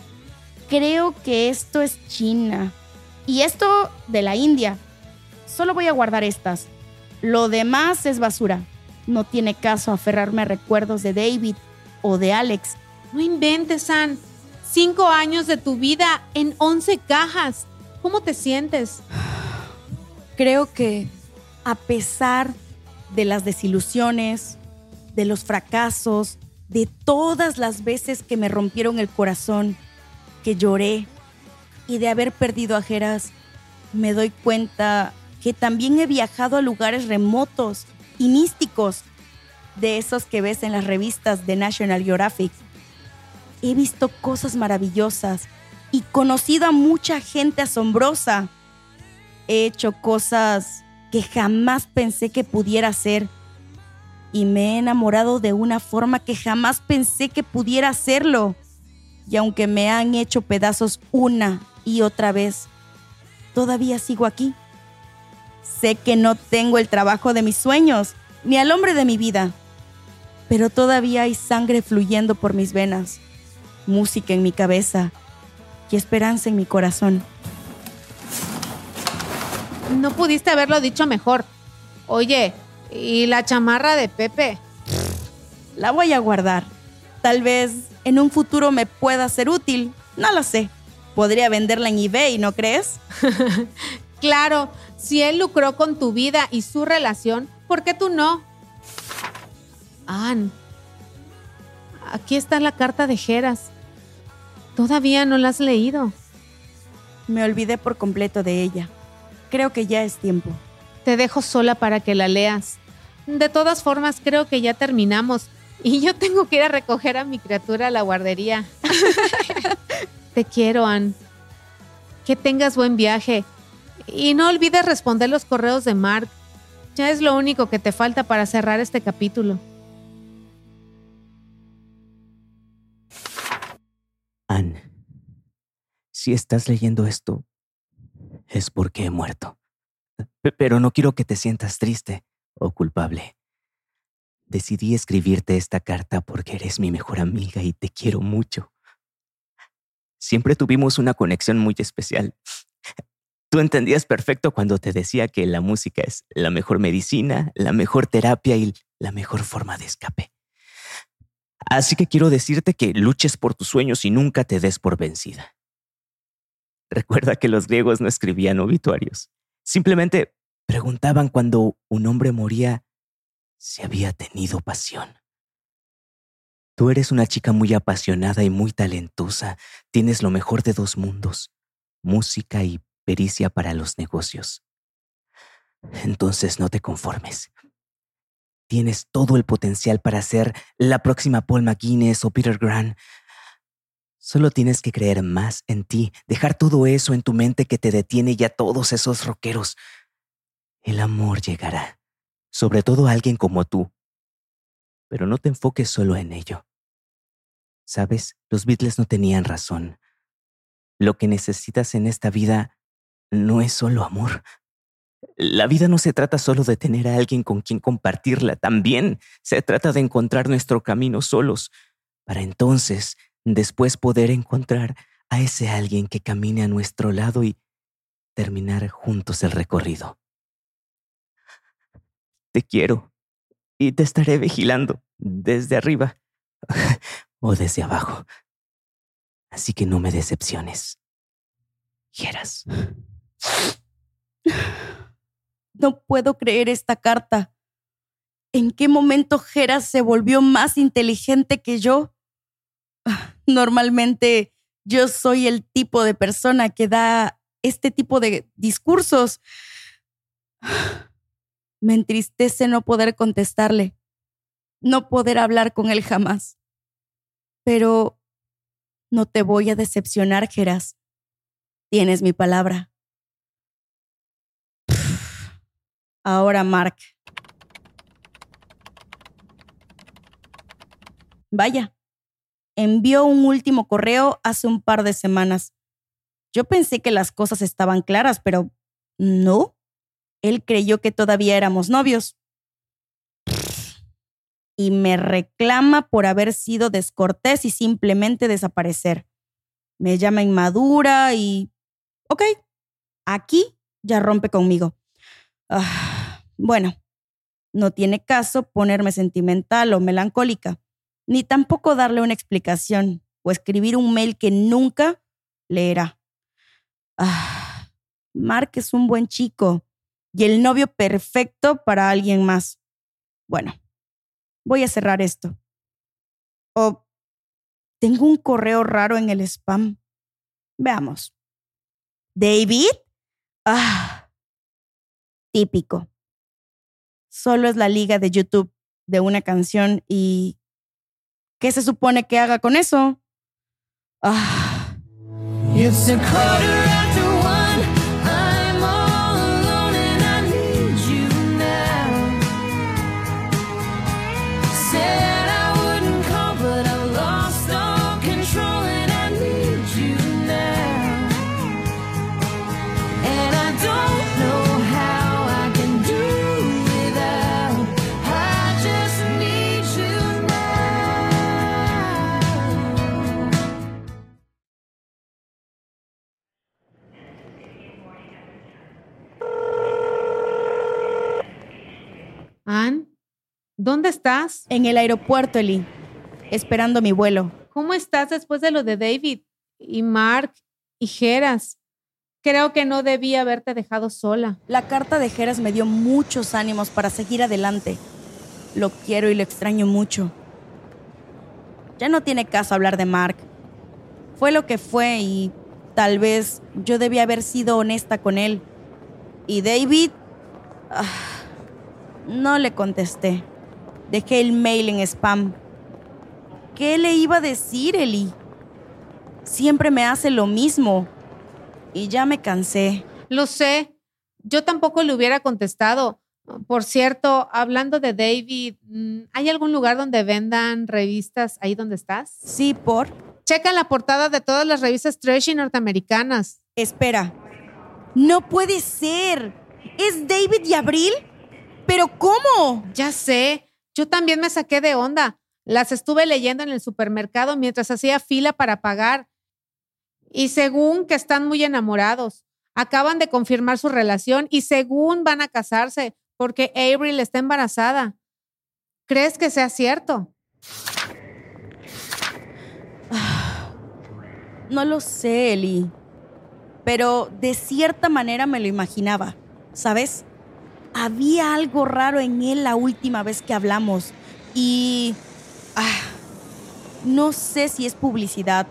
creo 0.67 1.13
que 1.23 1.49
esto 1.49 1.81
es 1.81 1.97
China 2.07 2.71
y 3.25 3.41
esto 3.41 3.67
de 4.07 4.21
la 4.21 4.35
India. 4.35 4.77
Solo 5.45 5.73
voy 5.73 5.87
a 5.87 5.91
guardar 5.91 6.23
estas. 6.23 6.67
Lo 7.21 7.49
demás 7.49 8.05
es 8.05 8.19
basura. 8.19 8.61
No 9.07 9.23
tiene 9.23 9.53
caso 9.53 9.91
aferrarme 9.91 10.43
a 10.43 10.45
recuerdos 10.45 11.03
de 11.03 11.13
David 11.13 11.55
o 12.01 12.17
de 12.17 12.33
Alex. 12.33 12.75
No 13.13 13.21
inventes, 13.21 13.83
San. 13.83 14.17
Cinco 14.69 15.07
años 15.07 15.47
de 15.47 15.57
tu 15.57 15.77
vida 15.77 16.23
en 16.33 16.53
once 16.57 16.97
cajas. 16.97 17.65
¿Cómo 18.01 18.21
te 18.21 18.33
sientes? 18.33 18.99
Creo 20.35 20.71
que 20.71 21.07
a 21.63 21.75
pesar 21.75 22.53
de 23.15 23.25
las 23.25 23.45
desilusiones, 23.45 24.57
de 25.15 25.25
los 25.25 25.43
fracasos, 25.43 26.37
de 26.67 26.87
todas 27.05 27.57
las 27.57 27.83
veces 27.83 28.23
que 28.23 28.37
me 28.37 28.49
rompieron 28.49 28.99
el 28.99 29.09
corazón, 29.09 29.77
que 30.43 30.55
lloré 30.55 31.07
y 31.87 31.97
de 31.97 32.09
haber 32.09 32.31
perdido 32.31 32.75
a 32.75 32.81
Geras, 32.81 33.31
me 33.93 34.13
doy 34.13 34.29
cuenta 34.29 35.13
que 35.41 35.53
también 35.53 35.99
he 35.99 36.07
viajado 36.07 36.57
a 36.57 36.61
lugares 36.61 37.07
remotos 37.07 37.85
y 38.17 38.29
místicos, 38.29 39.03
de 39.79 39.97
esos 39.97 40.25
que 40.25 40.41
ves 40.41 40.63
en 40.63 40.71
las 40.71 40.85
revistas 40.85 41.45
de 41.45 41.55
National 41.55 42.03
Geographic. 42.03 42.51
He 43.61 43.73
visto 43.75 44.09
cosas 44.21 44.55
maravillosas 44.55 45.47
y 45.91 46.01
conocido 46.01 46.65
a 46.67 46.71
mucha 46.71 47.21
gente 47.21 47.61
asombrosa. 47.61 48.49
He 49.47 49.65
hecho 49.65 49.93
cosas 49.93 50.83
que 51.11 51.23
jamás 51.23 51.87
pensé 51.87 52.29
que 52.29 52.43
pudiera 52.43 52.89
hacer 52.89 53.29
y 54.33 54.45
me 54.45 54.75
he 54.75 54.77
enamorado 54.79 55.39
de 55.39 55.53
una 55.53 55.79
forma 55.79 56.19
que 56.19 56.35
jamás 56.35 56.81
pensé 56.81 57.29
que 57.29 57.43
pudiera 57.43 57.89
hacerlo. 57.89 58.55
Y 59.29 59.35
aunque 59.37 59.67
me 59.67 59.89
han 59.89 60.15
hecho 60.15 60.41
pedazos 60.41 60.99
una 61.11 61.61
y 61.83 62.01
otra 62.01 62.31
vez, 62.31 62.67
todavía 63.53 63.99
sigo 63.99 64.25
aquí. 64.25 64.53
Sé 65.81 65.95
que 65.95 66.15
no 66.15 66.35
tengo 66.35 66.77
el 66.77 66.87
trabajo 66.87 67.33
de 67.33 67.41
mis 67.41 67.57
sueños, 67.57 68.13
ni 68.43 68.57
al 68.57 68.71
hombre 68.71 68.93
de 68.93 69.05
mi 69.05 69.17
vida, 69.17 69.51
pero 70.47 70.69
todavía 70.69 71.23
hay 71.23 71.35
sangre 71.35 71.81
fluyendo 71.81 72.35
por 72.35 72.53
mis 72.53 72.71
venas, 72.71 73.19
música 73.85 74.33
en 74.33 74.43
mi 74.43 74.51
cabeza 74.51 75.11
y 75.91 75.97
esperanza 75.97 76.49
en 76.49 76.55
mi 76.55 76.65
corazón. 76.65 77.23
No 79.99 80.11
pudiste 80.11 80.49
haberlo 80.49 80.79
dicho 80.81 81.05
mejor. 81.05 81.45
Oye, 82.07 82.53
¿y 82.91 83.25
la 83.25 83.43
chamarra 83.43 83.95
de 83.95 84.07
Pepe? 84.07 84.57
La 85.75 85.91
voy 85.91 86.13
a 86.13 86.19
guardar. 86.19 86.63
Tal 87.21 87.41
vez 87.41 87.86
en 88.07 88.19
un 88.19 88.31
futuro 88.31 88.71
me 88.71 88.85
pueda 88.85 89.27
ser 89.27 89.49
útil. 89.49 89.91
No 90.15 90.31
lo 90.31 90.41
sé. 90.41 90.69
Podría 91.13 91.49
venderla 91.49 91.89
en 91.89 91.99
eBay, 91.99 92.37
¿no 92.37 92.53
crees? 92.53 93.01
claro, 94.21 94.69
si 94.95 95.21
él 95.21 95.39
lucró 95.39 95.75
con 95.75 95.99
tu 95.99 96.13
vida 96.13 96.47
y 96.49 96.61
su 96.61 96.85
relación, 96.85 97.49
¿por 97.67 97.83
qué 97.83 97.93
tú 97.93 98.09
no? 98.09 98.41
Ann, 100.05 100.53
aquí 102.13 102.37
está 102.37 102.61
la 102.61 102.71
carta 102.71 103.07
de 103.07 103.17
Geras. 103.17 103.71
Todavía 104.77 105.25
no 105.25 105.37
la 105.37 105.49
has 105.49 105.59
leído. 105.59 106.13
Me 107.27 107.43
olvidé 107.43 107.77
por 107.77 107.97
completo 107.97 108.41
de 108.41 108.63
ella. 108.63 108.87
Creo 109.51 109.73
que 109.73 109.85
ya 109.85 110.03
es 110.03 110.15
tiempo. 110.15 110.51
Te 111.03 111.17
dejo 111.17 111.41
sola 111.41 111.75
para 111.75 111.99
que 111.99 112.15
la 112.15 112.29
leas. 112.29 112.77
De 113.25 113.49
todas 113.49 113.83
formas, 113.83 114.21
creo 114.23 114.47
que 114.47 114.61
ya 114.61 114.73
terminamos. 114.73 115.49
Y 115.87 116.01
yo 116.01 116.13
tengo 116.13 116.49
que 116.49 116.57
ir 116.57 116.63
a 116.63 116.67
recoger 116.67 117.15
a 117.15 117.23
mi 117.23 117.39
criatura 117.39 117.87
a 117.87 117.91
la 117.91 118.01
guardería. 118.01 118.65
Te 120.33 120.43
quiero, 120.43 120.85
Ann. 120.85 121.15
Que 122.25 122.35
tengas 122.35 122.75
buen 122.75 122.97
viaje. 122.97 123.45
Y 124.05 124.33
no 124.33 124.49
olvides 124.49 124.85
responder 124.85 125.29
los 125.29 125.45
correos 125.45 125.85
de 125.85 125.95
Mark. 125.95 126.27
Ya 126.95 127.09
es 127.09 127.21
lo 127.21 127.37
único 127.37 127.69
que 127.69 127.79
te 127.79 127.93
falta 127.93 128.25
para 128.25 128.45
cerrar 128.45 128.81
este 128.81 128.99
capítulo. 128.99 129.59
Ann, 134.49 134.75
si 136.11 136.33
estás 136.33 136.67
leyendo 136.67 137.07
esto, 137.07 137.45
es 138.49 138.71
porque 138.71 139.05
he 139.05 139.09
muerto. 139.09 139.57
Pero 140.57 140.81
no 140.81 140.91
quiero 140.91 141.13
que 141.13 141.23
te 141.23 141.37
sientas 141.37 141.77
triste 141.77 142.25
o 142.55 142.71
culpable. 142.71 143.36
Decidí 144.47 144.95
escribirte 144.95 145.57
esta 145.57 145.79
carta 145.81 146.21
porque 146.21 146.55
eres 146.55 146.79
mi 146.79 146.89
mejor 146.89 147.19
amiga 147.19 147.61
y 147.61 147.73
te 147.73 147.89
quiero 147.89 148.21
mucho. 148.21 148.71
Siempre 150.19 150.55
tuvimos 150.55 150.97
una 150.97 151.13
conexión 151.13 151.57
muy 151.57 151.75
especial. 151.77 152.33
Tú 153.49 153.59
entendías 153.59 154.05
perfecto 154.05 154.51
cuando 154.51 154.77
te 154.77 154.93
decía 154.93 155.27
que 155.27 155.45
la 155.45 155.61
música 155.61 156.01
es 156.05 156.25
la 156.29 156.49
mejor 156.49 156.79
medicina, 156.79 157.51
la 157.55 157.71
mejor 157.71 158.07
terapia 158.07 158.55
y 158.57 158.73
la 158.99 159.11
mejor 159.11 159.43
forma 159.43 159.77
de 159.77 159.85
escape. 159.85 160.31
Así 161.69 161.95
que 161.95 162.07
quiero 162.07 162.29
decirte 162.29 162.73
que 162.73 162.93
luches 162.93 163.35
por 163.35 163.53
tus 163.53 163.67
sueños 163.67 164.05
y 164.05 164.11
nunca 164.11 164.45
te 164.45 164.59
des 164.59 164.79
por 164.79 164.97
vencida. 164.97 165.55
Recuerda 166.89 167.35
que 167.35 167.49
los 167.49 167.67
griegos 167.67 167.99
no 167.99 168.07
escribían 168.07 168.59
obituarios. 168.59 169.29
Simplemente 169.63 170.33
preguntaban 170.65 171.27
cuando 171.27 171.77
un 171.89 172.07
hombre 172.07 172.31
moría 172.31 172.85
si 173.57 173.83
había 173.83 174.13
tenido 174.13 174.59
pasión. 174.59 175.17
Tú 176.75 176.91
eres 176.91 177.11
una 177.11 177.25
chica 177.25 177.53
muy 177.53 177.73
apasionada 177.73 178.43
y 178.43 178.51
muy 178.51 178.71
talentosa. 178.71 179.57
Tienes 179.91 180.21
lo 180.21 180.29
mejor 180.29 180.61
de 180.61 180.73
dos 180.73 180.95
mundos, 180.95 181.51
música 182.03 182.63
y 182.63 182.79
pericia 183.03 183.49
para 183.49 183.73
los 183.73 183.97
negocios. 183.97 184.63
Entonces 186.03 186.59
no 186.59 186.69
te 186.69 186.79
conformes. 186.79 187.51
Tienes 188.67 189.07
todo 189.11 189.37
el 189.37 189.45
potencial 189.45 190.01
para 190.01 190.21
ser 190.21 190.53
la 190.77 190.99
próxima 190.99 191.41
Paul 191.41 191.63
McGuinness 191.63 192.25
o 192.25 192.31
Peter 192.31 192.57
Grant. 192.57 192.97
Solo 194.17 194.51
tienes 194.51 194.81
que 194.81 194.91
creer 194.91 195.23
más 195.23 195.63
en 195.67 195.85
ti, 195.85 196.11
dejar 196.27 196.53
todo 196.53 196.85
eso 196.85 197.13
en 197.13 197.21
tu 197.21 197.33
mente 197.33 197.65
que 197.65 197.77
te 197.77 197.91
detiene 197.91 198.35
y 198.37 198.43
a 198.43 198.49
todos 198.49 198.91
esos 198.91 199.25
rockeros. 199.25 199.77
El 200.81 200.99
amor 200.99 201.41
llegará, 201.41 201.97
sobre 202.57 202.81
todo 202.81 203.05
a 203.05 203.11
alguien 203.11 203.35
como 203.35 203.65
tú. 203.65 203.91
Pero 205.09 205.27
no 205.27 205.37
te 205.37 205.49
enfoques 205.49 205.91
solo 205.91 206.15
en 206.15 206.33
ello. 206.33 206.65
Sabes, 207.85 208.35
los 208.49 208.65
Beatles 208.65 208.97
no 208.97 209.05
tenían 209.05 209.43
razón. 209.43 209.99
Lo 210.97 211.19
que 211.19 211.27
necesitas 211.27 211.93
en 211.93 212.07
esta 212.07 212.31
vida 212.31 212.75
no 213.29 213.61
es 213.61 213.73
solo 213.73 214.03
amor. 214.03 214.41
La 215.35 215.67
vida 215.67 215.87
no 215.87 215.99
se 215.99 216.13
trata 216.13 216.39
solo 216.39 216.63
de 216.63 216.77
tener 216.77 217.07
a 217.07 217.17
alguien 217.17 217.43
con 217.43 217.61
quien 217.61 217.79
compartirla, 217.79 218.55
también 218.55 219.19
se 219.43 219.61
trata 219.61 219.91
de 219.91 219.99
encontrar 219.99 220.49
nuestro 220.49 220.81
camino 220.81 221.21
solos, 221.21 221.69
para 222.25 222.41
entonces 222.41 223.17
después 223.45 223.97
poder 223.97 224.31
encontrar 224.31 224.95
a 225.29 225.41
ese 225.41 225.69
alguien 225.69 226.07
que 226.07 226.21
camine 226.21 226.63
a 226.63 226.67
nuestro 226.67 227.11
lado 227.11 227.43
y 227.43 227.55
terminar 228.33 228.87
juntos 228.87 229.43
el 229.43 229.51
recorrido. 229.51 230.17
Te 232.57 232.63
quiero 232.63 233.13
y 233.77 233.91
te 233.91 234.01
estaré 234.01 234.39
vigilando 234.39 235.03
desde 235.19 235.75
arriba 235.75 236.19
o 237.39 237.53
desde 237.53 237.83
abajo. 237.83 238.25
Así 239.51 239.73
que 239.73 239.85
no 239.85 239.99
me 239.99 240.11
decepciones. 240.11 240.99
Quieras. 242.11 242.65
No 245.75 246.01
puedo 246.01 246.35
creer 246.39 246.67
esta 246.67 246.95
carta. 246.95 247.53
¿En 248.51 248.71
qué 248.71 248.87
momento 248.87 249.37
Geras 249.37 249.85
se 249.85 250.01
volvió 250.01 250.41
más 250.41 250.79
inteligente 250.79 251.61
que 251.61 251.79
yo? 251.79 252.15
Normalmente 253.45 254.51
yo 254.83 255.07
soy 255.07 255.45
el 255.45 255.63
tipo 255.63 256.03
de 256.03 256.15
persona 256.15 256.69
que 256.69 256.87
da 256.87 257.39
este 257.61 257.91
tipo 257.91 258.19
de 258.19 258.49
discursos. 258.55 259.41
Me 261.81 261.93
entristece 261.93 262.67
no 262.67 262.81
poder 262.81 263.15
contestarle, 263.15 263.95
no 264.81 265.09
poder 265.09 265.37
hablar 265.37 265.73
con 265.73 265.89
él 265.89 266.03
jamás. 266.03 266.57
Pero 267.63 268.19
no 269.11 269.25
te 269.25 269.41
voy 269.43 269.69
a 269.69 269.75
decepcionar, 269.75 270.49
Geras. 270.49 270.97
Tienes 271.89 272.21
mi 272.21 272.33
palabra. 272.33 272.91
Ahora, 276.23 276.63
Mark. 276.63 276.97
Vaya, 281.49 281.95
envió 282.75 283.23
un 283.25 283.45
último 283.45 283.87
correo 283.87 284.39
hace 284.43 284.67
un 284.67 284.81
par 284.81 285.03
de 285.03 285.13
semanas. 285.13 285.73
Yo 286.53 286.65
pensé 286.65 287.01
que 287.01 287.11
las 287.11 287.31
cosas 287.31 287.61
estaban 287.61 288.01
claras, 288.01 288.41
pero 288.41 288.71
no. 289.17 289.76
Él 290.41 290.63
creyó 290.63 290.99
que 290.99 291.11
todavía 291.11 291.57
éramos 291.57 291.89
novios. 291.89 292.37
Y 294.77 294.91
me 294.91 295.17
reclama 295.17 296.07
por 296.09 296.25
haber 296.25 296.53
sido 296.53 296.89
descortés 296.89 297.65
y 297.65 297.71
simplemente 297.71 298.47
desaparecer. 298.47 299.25
Me 299.99 300.17
llama 300.17 300.43
inmadura 300.43 301.33
y... 301.33 301.71
Ok, 302.29 302.43
aquí 303.25 303.77
ya 304.03 304.19
rompe 304.19 304.49
conmigo. 304.49 304.95
Ah, 305.69 306.43
bueno, 306.57 306.95
no 307.73 307.91
tiene 307.91 308.23
caso 308.23 308.63
ponerme 308.63 309.11
sentimental 309.11 309.93
o 309.93 309.99
melancólica, 309.99 310.79
ni 311.25 311.43
tampoco 311.43 311.95
darle 311.95 312.21
una 312.21 312.33
explicación 312.33 313.23
o 313.41 313.51
escribir 313.51 313.97
un 313.97 314.13
mail 314.13 314.37
que 314.37 314.51
nunca 314.51 315.21
leerá. 315.67 316.19
Ah, 317.17 317.89
Mark 318.33 318.71
es 318.75 318.93
un 318.93 319.07
buen 319.07 319.27
chico 319.27 319.86
y 320.37 320.43
el 320.43 320.61
novio 320.61 320.85
perfecto 320.85 321.83
para 321.83 322.11
alguien 322.11 322.45
más. 322.45 322.79
Bueno, 323.49 323.73
voy 324.63 324.83
a 324.83 324.87
cerrar 324.87 325.19
esto. 325.19 325.57
O 326.75 327.07
tengo 327.99 328.27
un 328.27 328.37
correo 328.37 328.83
raro 328.83 329.17
en 329.17 329.31
el 329.31 329.41
spam. 329.41 329.97
Veamos. 330.77 331.35
David. 332.35 332.91
Ah, 333.65 334.29
típico. 335.51 336.07
Solo 337.31 337.67
es 337.67 337.75
la 337.75 337.89
liga 337.89 338.19
de 338.19 338.29
YouTube 338.29 338.71
de 339.07 339.21
una 339.21 339.41
canción 339.41 340.03
y 340.07 340.59
¿qué 341.59 341.71
se 341.71 341.81
supone 341.81 342.27
que 342.27 342.37
haga 342.37 342.59
con 342.59 342.75
eso? 342.75 343.19
Ah. 344.21 344.95
It's 345.75 346.09
a 346.09 346.96
¿dónde 383.87 384.09
estás? 384.09 384.65
En 384.67 384.85
el 384.85 384.97
aeropuerto, 384.97 385.59
Eli, 385.59 385.85
esperando 386.51 387.01
mi 387.01 387.13
vuelo. 387.13 387.53
¿Cómo 387.69 387.93
estás 387.93 388.29
después 388.29 388.59
de 388.59 388.71
lo 388.71 388.83
de 388.83 388.97
David 388.97 389.43
y 389.79 390.03
Mark 390.03 390.51
y 390.99 391.07
Geras? 391.07 391.77
Creo 392.43 392.73
que 392.73 392.83
no 392.83 393.01
debía 393.01 393.39
haberte 393.39 393.73
dejado 393.73 394.09
sola. 394.09 394.59
La 394.67 394.89
carta 394.89 395.19
de 395.19 395.29
Jeras 395.29 395.59
me 395.59 395.71
dio 395.71 395.85
muchos 395.85 396.53
ánimos 396.53 396.89
para 396.89 397.09
seguir 397.09 397.41
adelante. 397.41 397.97
Lo 398.75 398.89
quiero 398.89 399.29
y 399.29 399.35
lo 399.35 399.43
extraño 399.43 399.85
mucho. 399.85 400.33
Ya 401.97 402.09
no 402.09 402.19
tiene 402.19 402.43
caso 402.43 402.75
hablar 402.75 402.97
de 402.97 403.05
Mark. 403.05 403.37
Fue 404.35 404.51
lo 404.51 404.65
que 404.65 404.77
fue 404.77 405.19
y 405.19 405.53
tal 405.95 406.19
vez 406.19 406.61
yo 406.83 406.99
debía 406.99 407.23
haber 407.23 407.41
sido 407.41 407.77
honesta 407.77 408.17
con 408.17 408.37
él. 408.37 408.61
Y 409.47 409.61
David... 409.61 410.11
ah, 410.91 411.05
no 412.27 412.59
le 412.59 412.73
contesté. 412.73 413.45
Dejé 414.11 414.41
el 414.41 414.51
mail 414.51 414.89
en 414.89 414.99
spam. 415.01 415.53
¿Qué 416.75 416.97
le 416.97 417.15
iba 417.15 417.37
a 417.37 417.41
decir, 417.41 417.95
Eli? 417.95 418.31
Siempre 419.43 419.91
me 419.91 420.05
hace 420.05 420.29
lo 420.29 420.45
mismo. 420.45 421.07
Y 421.93 422.07
ya 422.07 422.25
me 422.25 422.41
cansé. 422.41 423.03
Lo 423.29 423.45
sé. 423.45 423.95
Yo 424.43 424.63
tampoco 424.63 425.03
le 425.03 425.13
hubiera 425.13 425.39
contestado. 425.39 426.21
Por 426.67 426.83
cierto, 426.83 427.49
hablando 427.51 427.99
de 427.99 428.13
David, 428.13 428.75
mm, 428.83 429.19
¿hay 429.33 429.49
algún 429.49 429.73
lugar 429.73 429.97
donde 429.97 430.23
vendan 430.23 430.87
revistas 430.87 431.57
ahí 431.61 431.75
donde 431.75 431.95
estás? 431.95 432.37
Sí, 432.43 432.73
por. 432.73 433.09
Checa 433.43 433.73
la 433.73 433.89
portada 433.89 434.29
de 434.29 434.39
todas 434.39 434.65
las 434.65 434.81
revistas 434.81 435.19
trashy 435.19 435.55
norteamericanas. 435.55 436.61
Espera. 436.75 437.33
No 438.15 438.47
puede 438.47 438.79
ser. 438.79 439.53
¿Es 439.97 440.27
David 440.27 440.65
y 440.65 440.73
Abril? 440.73 441.13
¿Pero 441.85 442.07
cómo? 442.17 442.85
Ya 442.93 443.11
sé. 443.11 443.66
Yo 443.97 444.07
también 444.07 444.39
me 444.39 444.51
saqué 444.51 444.79
de 444.79 444.93
onda. 444.93 445.39
Las 445.65 445.91
estuve 445.91 446.27
leyendo 446.27 446.61
en 446.61 446.69
el 446.69 446.79
supermercado 446.79 447.57
mientras 447.57 447.89
hacía 447.89 448.19
fila 448.19 448.53
para 448.53 448.79
pagar. 448.79 449.27
Y 450.29 450.49
según 450.49 451.07
que 451.07 451.15
están 451.15 451.47
muy 451.47 451.63
enamorados, 451.63 452.45
acaban 452.75 453.17
de 453.17 453.27
confirmar 453.27 453.79
su 453.79 453.89
relación 453.89 454.45
y 454.51 454.61
según 454.61 455.23
van 455.23 455.41
a 455.41 455.47
casarse 455.47 456.15
porque 456.37 456.71
Abril 456.75 457.19
está 457.19 457.39
embarazada. 457.39 458.15
¿Crees 459.07 459.39
que 459.39 459.49
sea 459.49 459.69
cierto? 459.69 460.31
No 464.69 464.83
lo 464.83 464.99
sé, 464.99 465.53
Eli. 465.53 465.89
Pero 466.83 467.31
de 467.39 467.53
cierta 467.53 468.09
manera 468.09 468.45
me 468.45 468.59
lo 468.59 468.67
imaginaba. 468.67 469.37
¿Sabes? 469.71 470.25
Había 470.99 471.53
algo 471.53 471.85
raro 471.85 472.19
en 472.19 472.41
él 472.41 472.63
la 472.63 472.75
última 472.75 473.21
vez 473.21 473.43
que 473.43 473.53
hablamos. 473.53 474.13
Y... 474.55 475.13
ah, 475.75 475.99
no 477.05 477.31
sé 477.31 477.69
si 477.69 477.85
es 477.85 477.93
publicidad 477.93 478.65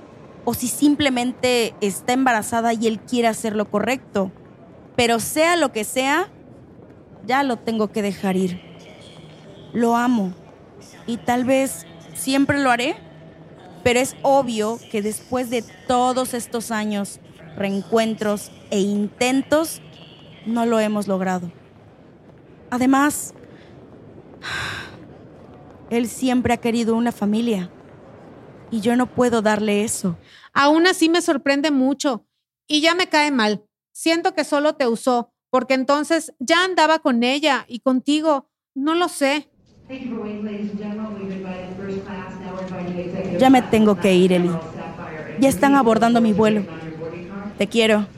o 0.44 0.52
si 0.52 0.66
simplemente 0.68 1.74
está 1.80 2.12
embarazada 2.12 2.72
y 2.72 2.88
él 2.88 2.98
quiere 2.98 3.28
hacer 3.28 3.54
lo 3.54 3.70
correcto. 3.70 4.32
Pero 4.96 5.20
sea 5.20 5.56
lo 5.56 5.70
que 5.70 5.84
sea, 5.84 6.28
ya 7.26 7.44
lo 7.44 7.56
tengo 7.58 7.92
que 7.92 8.02
dejar 8.02 8.36
ir. 8.36 8.60
Lo 9.72 9.96
amo. 9.96 10.32
Y 11.06 11.18
tal 11.18 11.44
vez 11.44 11.86
siempre 12.14 12.60
lo 12.60 12.70
haré. 12.70 12.96
Pero 13.84 14.00
es 14.00 14.16
obvio 14.22 14.80
que 14.90 15.00
después 15.00 15.48
de 15.48 15.62
todos 15.86 16.34
estos 16.34 16.72
años, 16.72 17.20
reencuentros 17.56 18.50
e 18.70 18.80
intentos, 18.80 19.80
no 20.44 20.66
lo 20.66 20.80
hemos 20.80 21.06
logrado. 21.06 21.52
Además, 22.76 23.32
él 25.88 26.08
siempre 26.08 26.52
ha 26.52 26.58
querido 26.58 26.94
una 26.94 27.10
familia. 27.10 27.72
Y 28.70 28.80
yo 28.82 28.96
no 28.96 29.06
puedo 29.14 29.40
darle 29.40 29.82
eso. 29.82 30.18
Aún 30.52 30.86
así 30.86 31.08
me 31.08 31.22
sorprende 31.22 31.70
mucho 31.70 32.26
y 32.68 32.82
ya 32.82 32.94
me 32.94 33.08
cae 33.08 33.30
mal. 33.30 33.64
Siento 33.92 34.34
que 34.34 34.44
solo 34.44 34.74
te 34.74 34.86
usó, 34.86 35.32
porque 35.50 35.72
entonces 35.72 36.34
ya 36.38 36.64
andaba 36.64 36.98
con 36.98 37.22
ella 37.22 37.64
y 37.66 37.80
contigo. 37.80 38.50
No 38.74 38.94
lo 38.94 39.08
sé. 39.08 39.50
Ya 43.30 43.48
me 43.50 43.62
tengo 43.62 44.00
que 44.00 44.14
ir, 44.14 44.32
Eli. 44.32 44.62
Ya 45.36 45.48
están 45.48 45.74
abordando 45.74 46.20
mi 46.20 46.32
vuelo. 46.32 46.68
Te 47.56 47.68
quiero. 47.68 48.08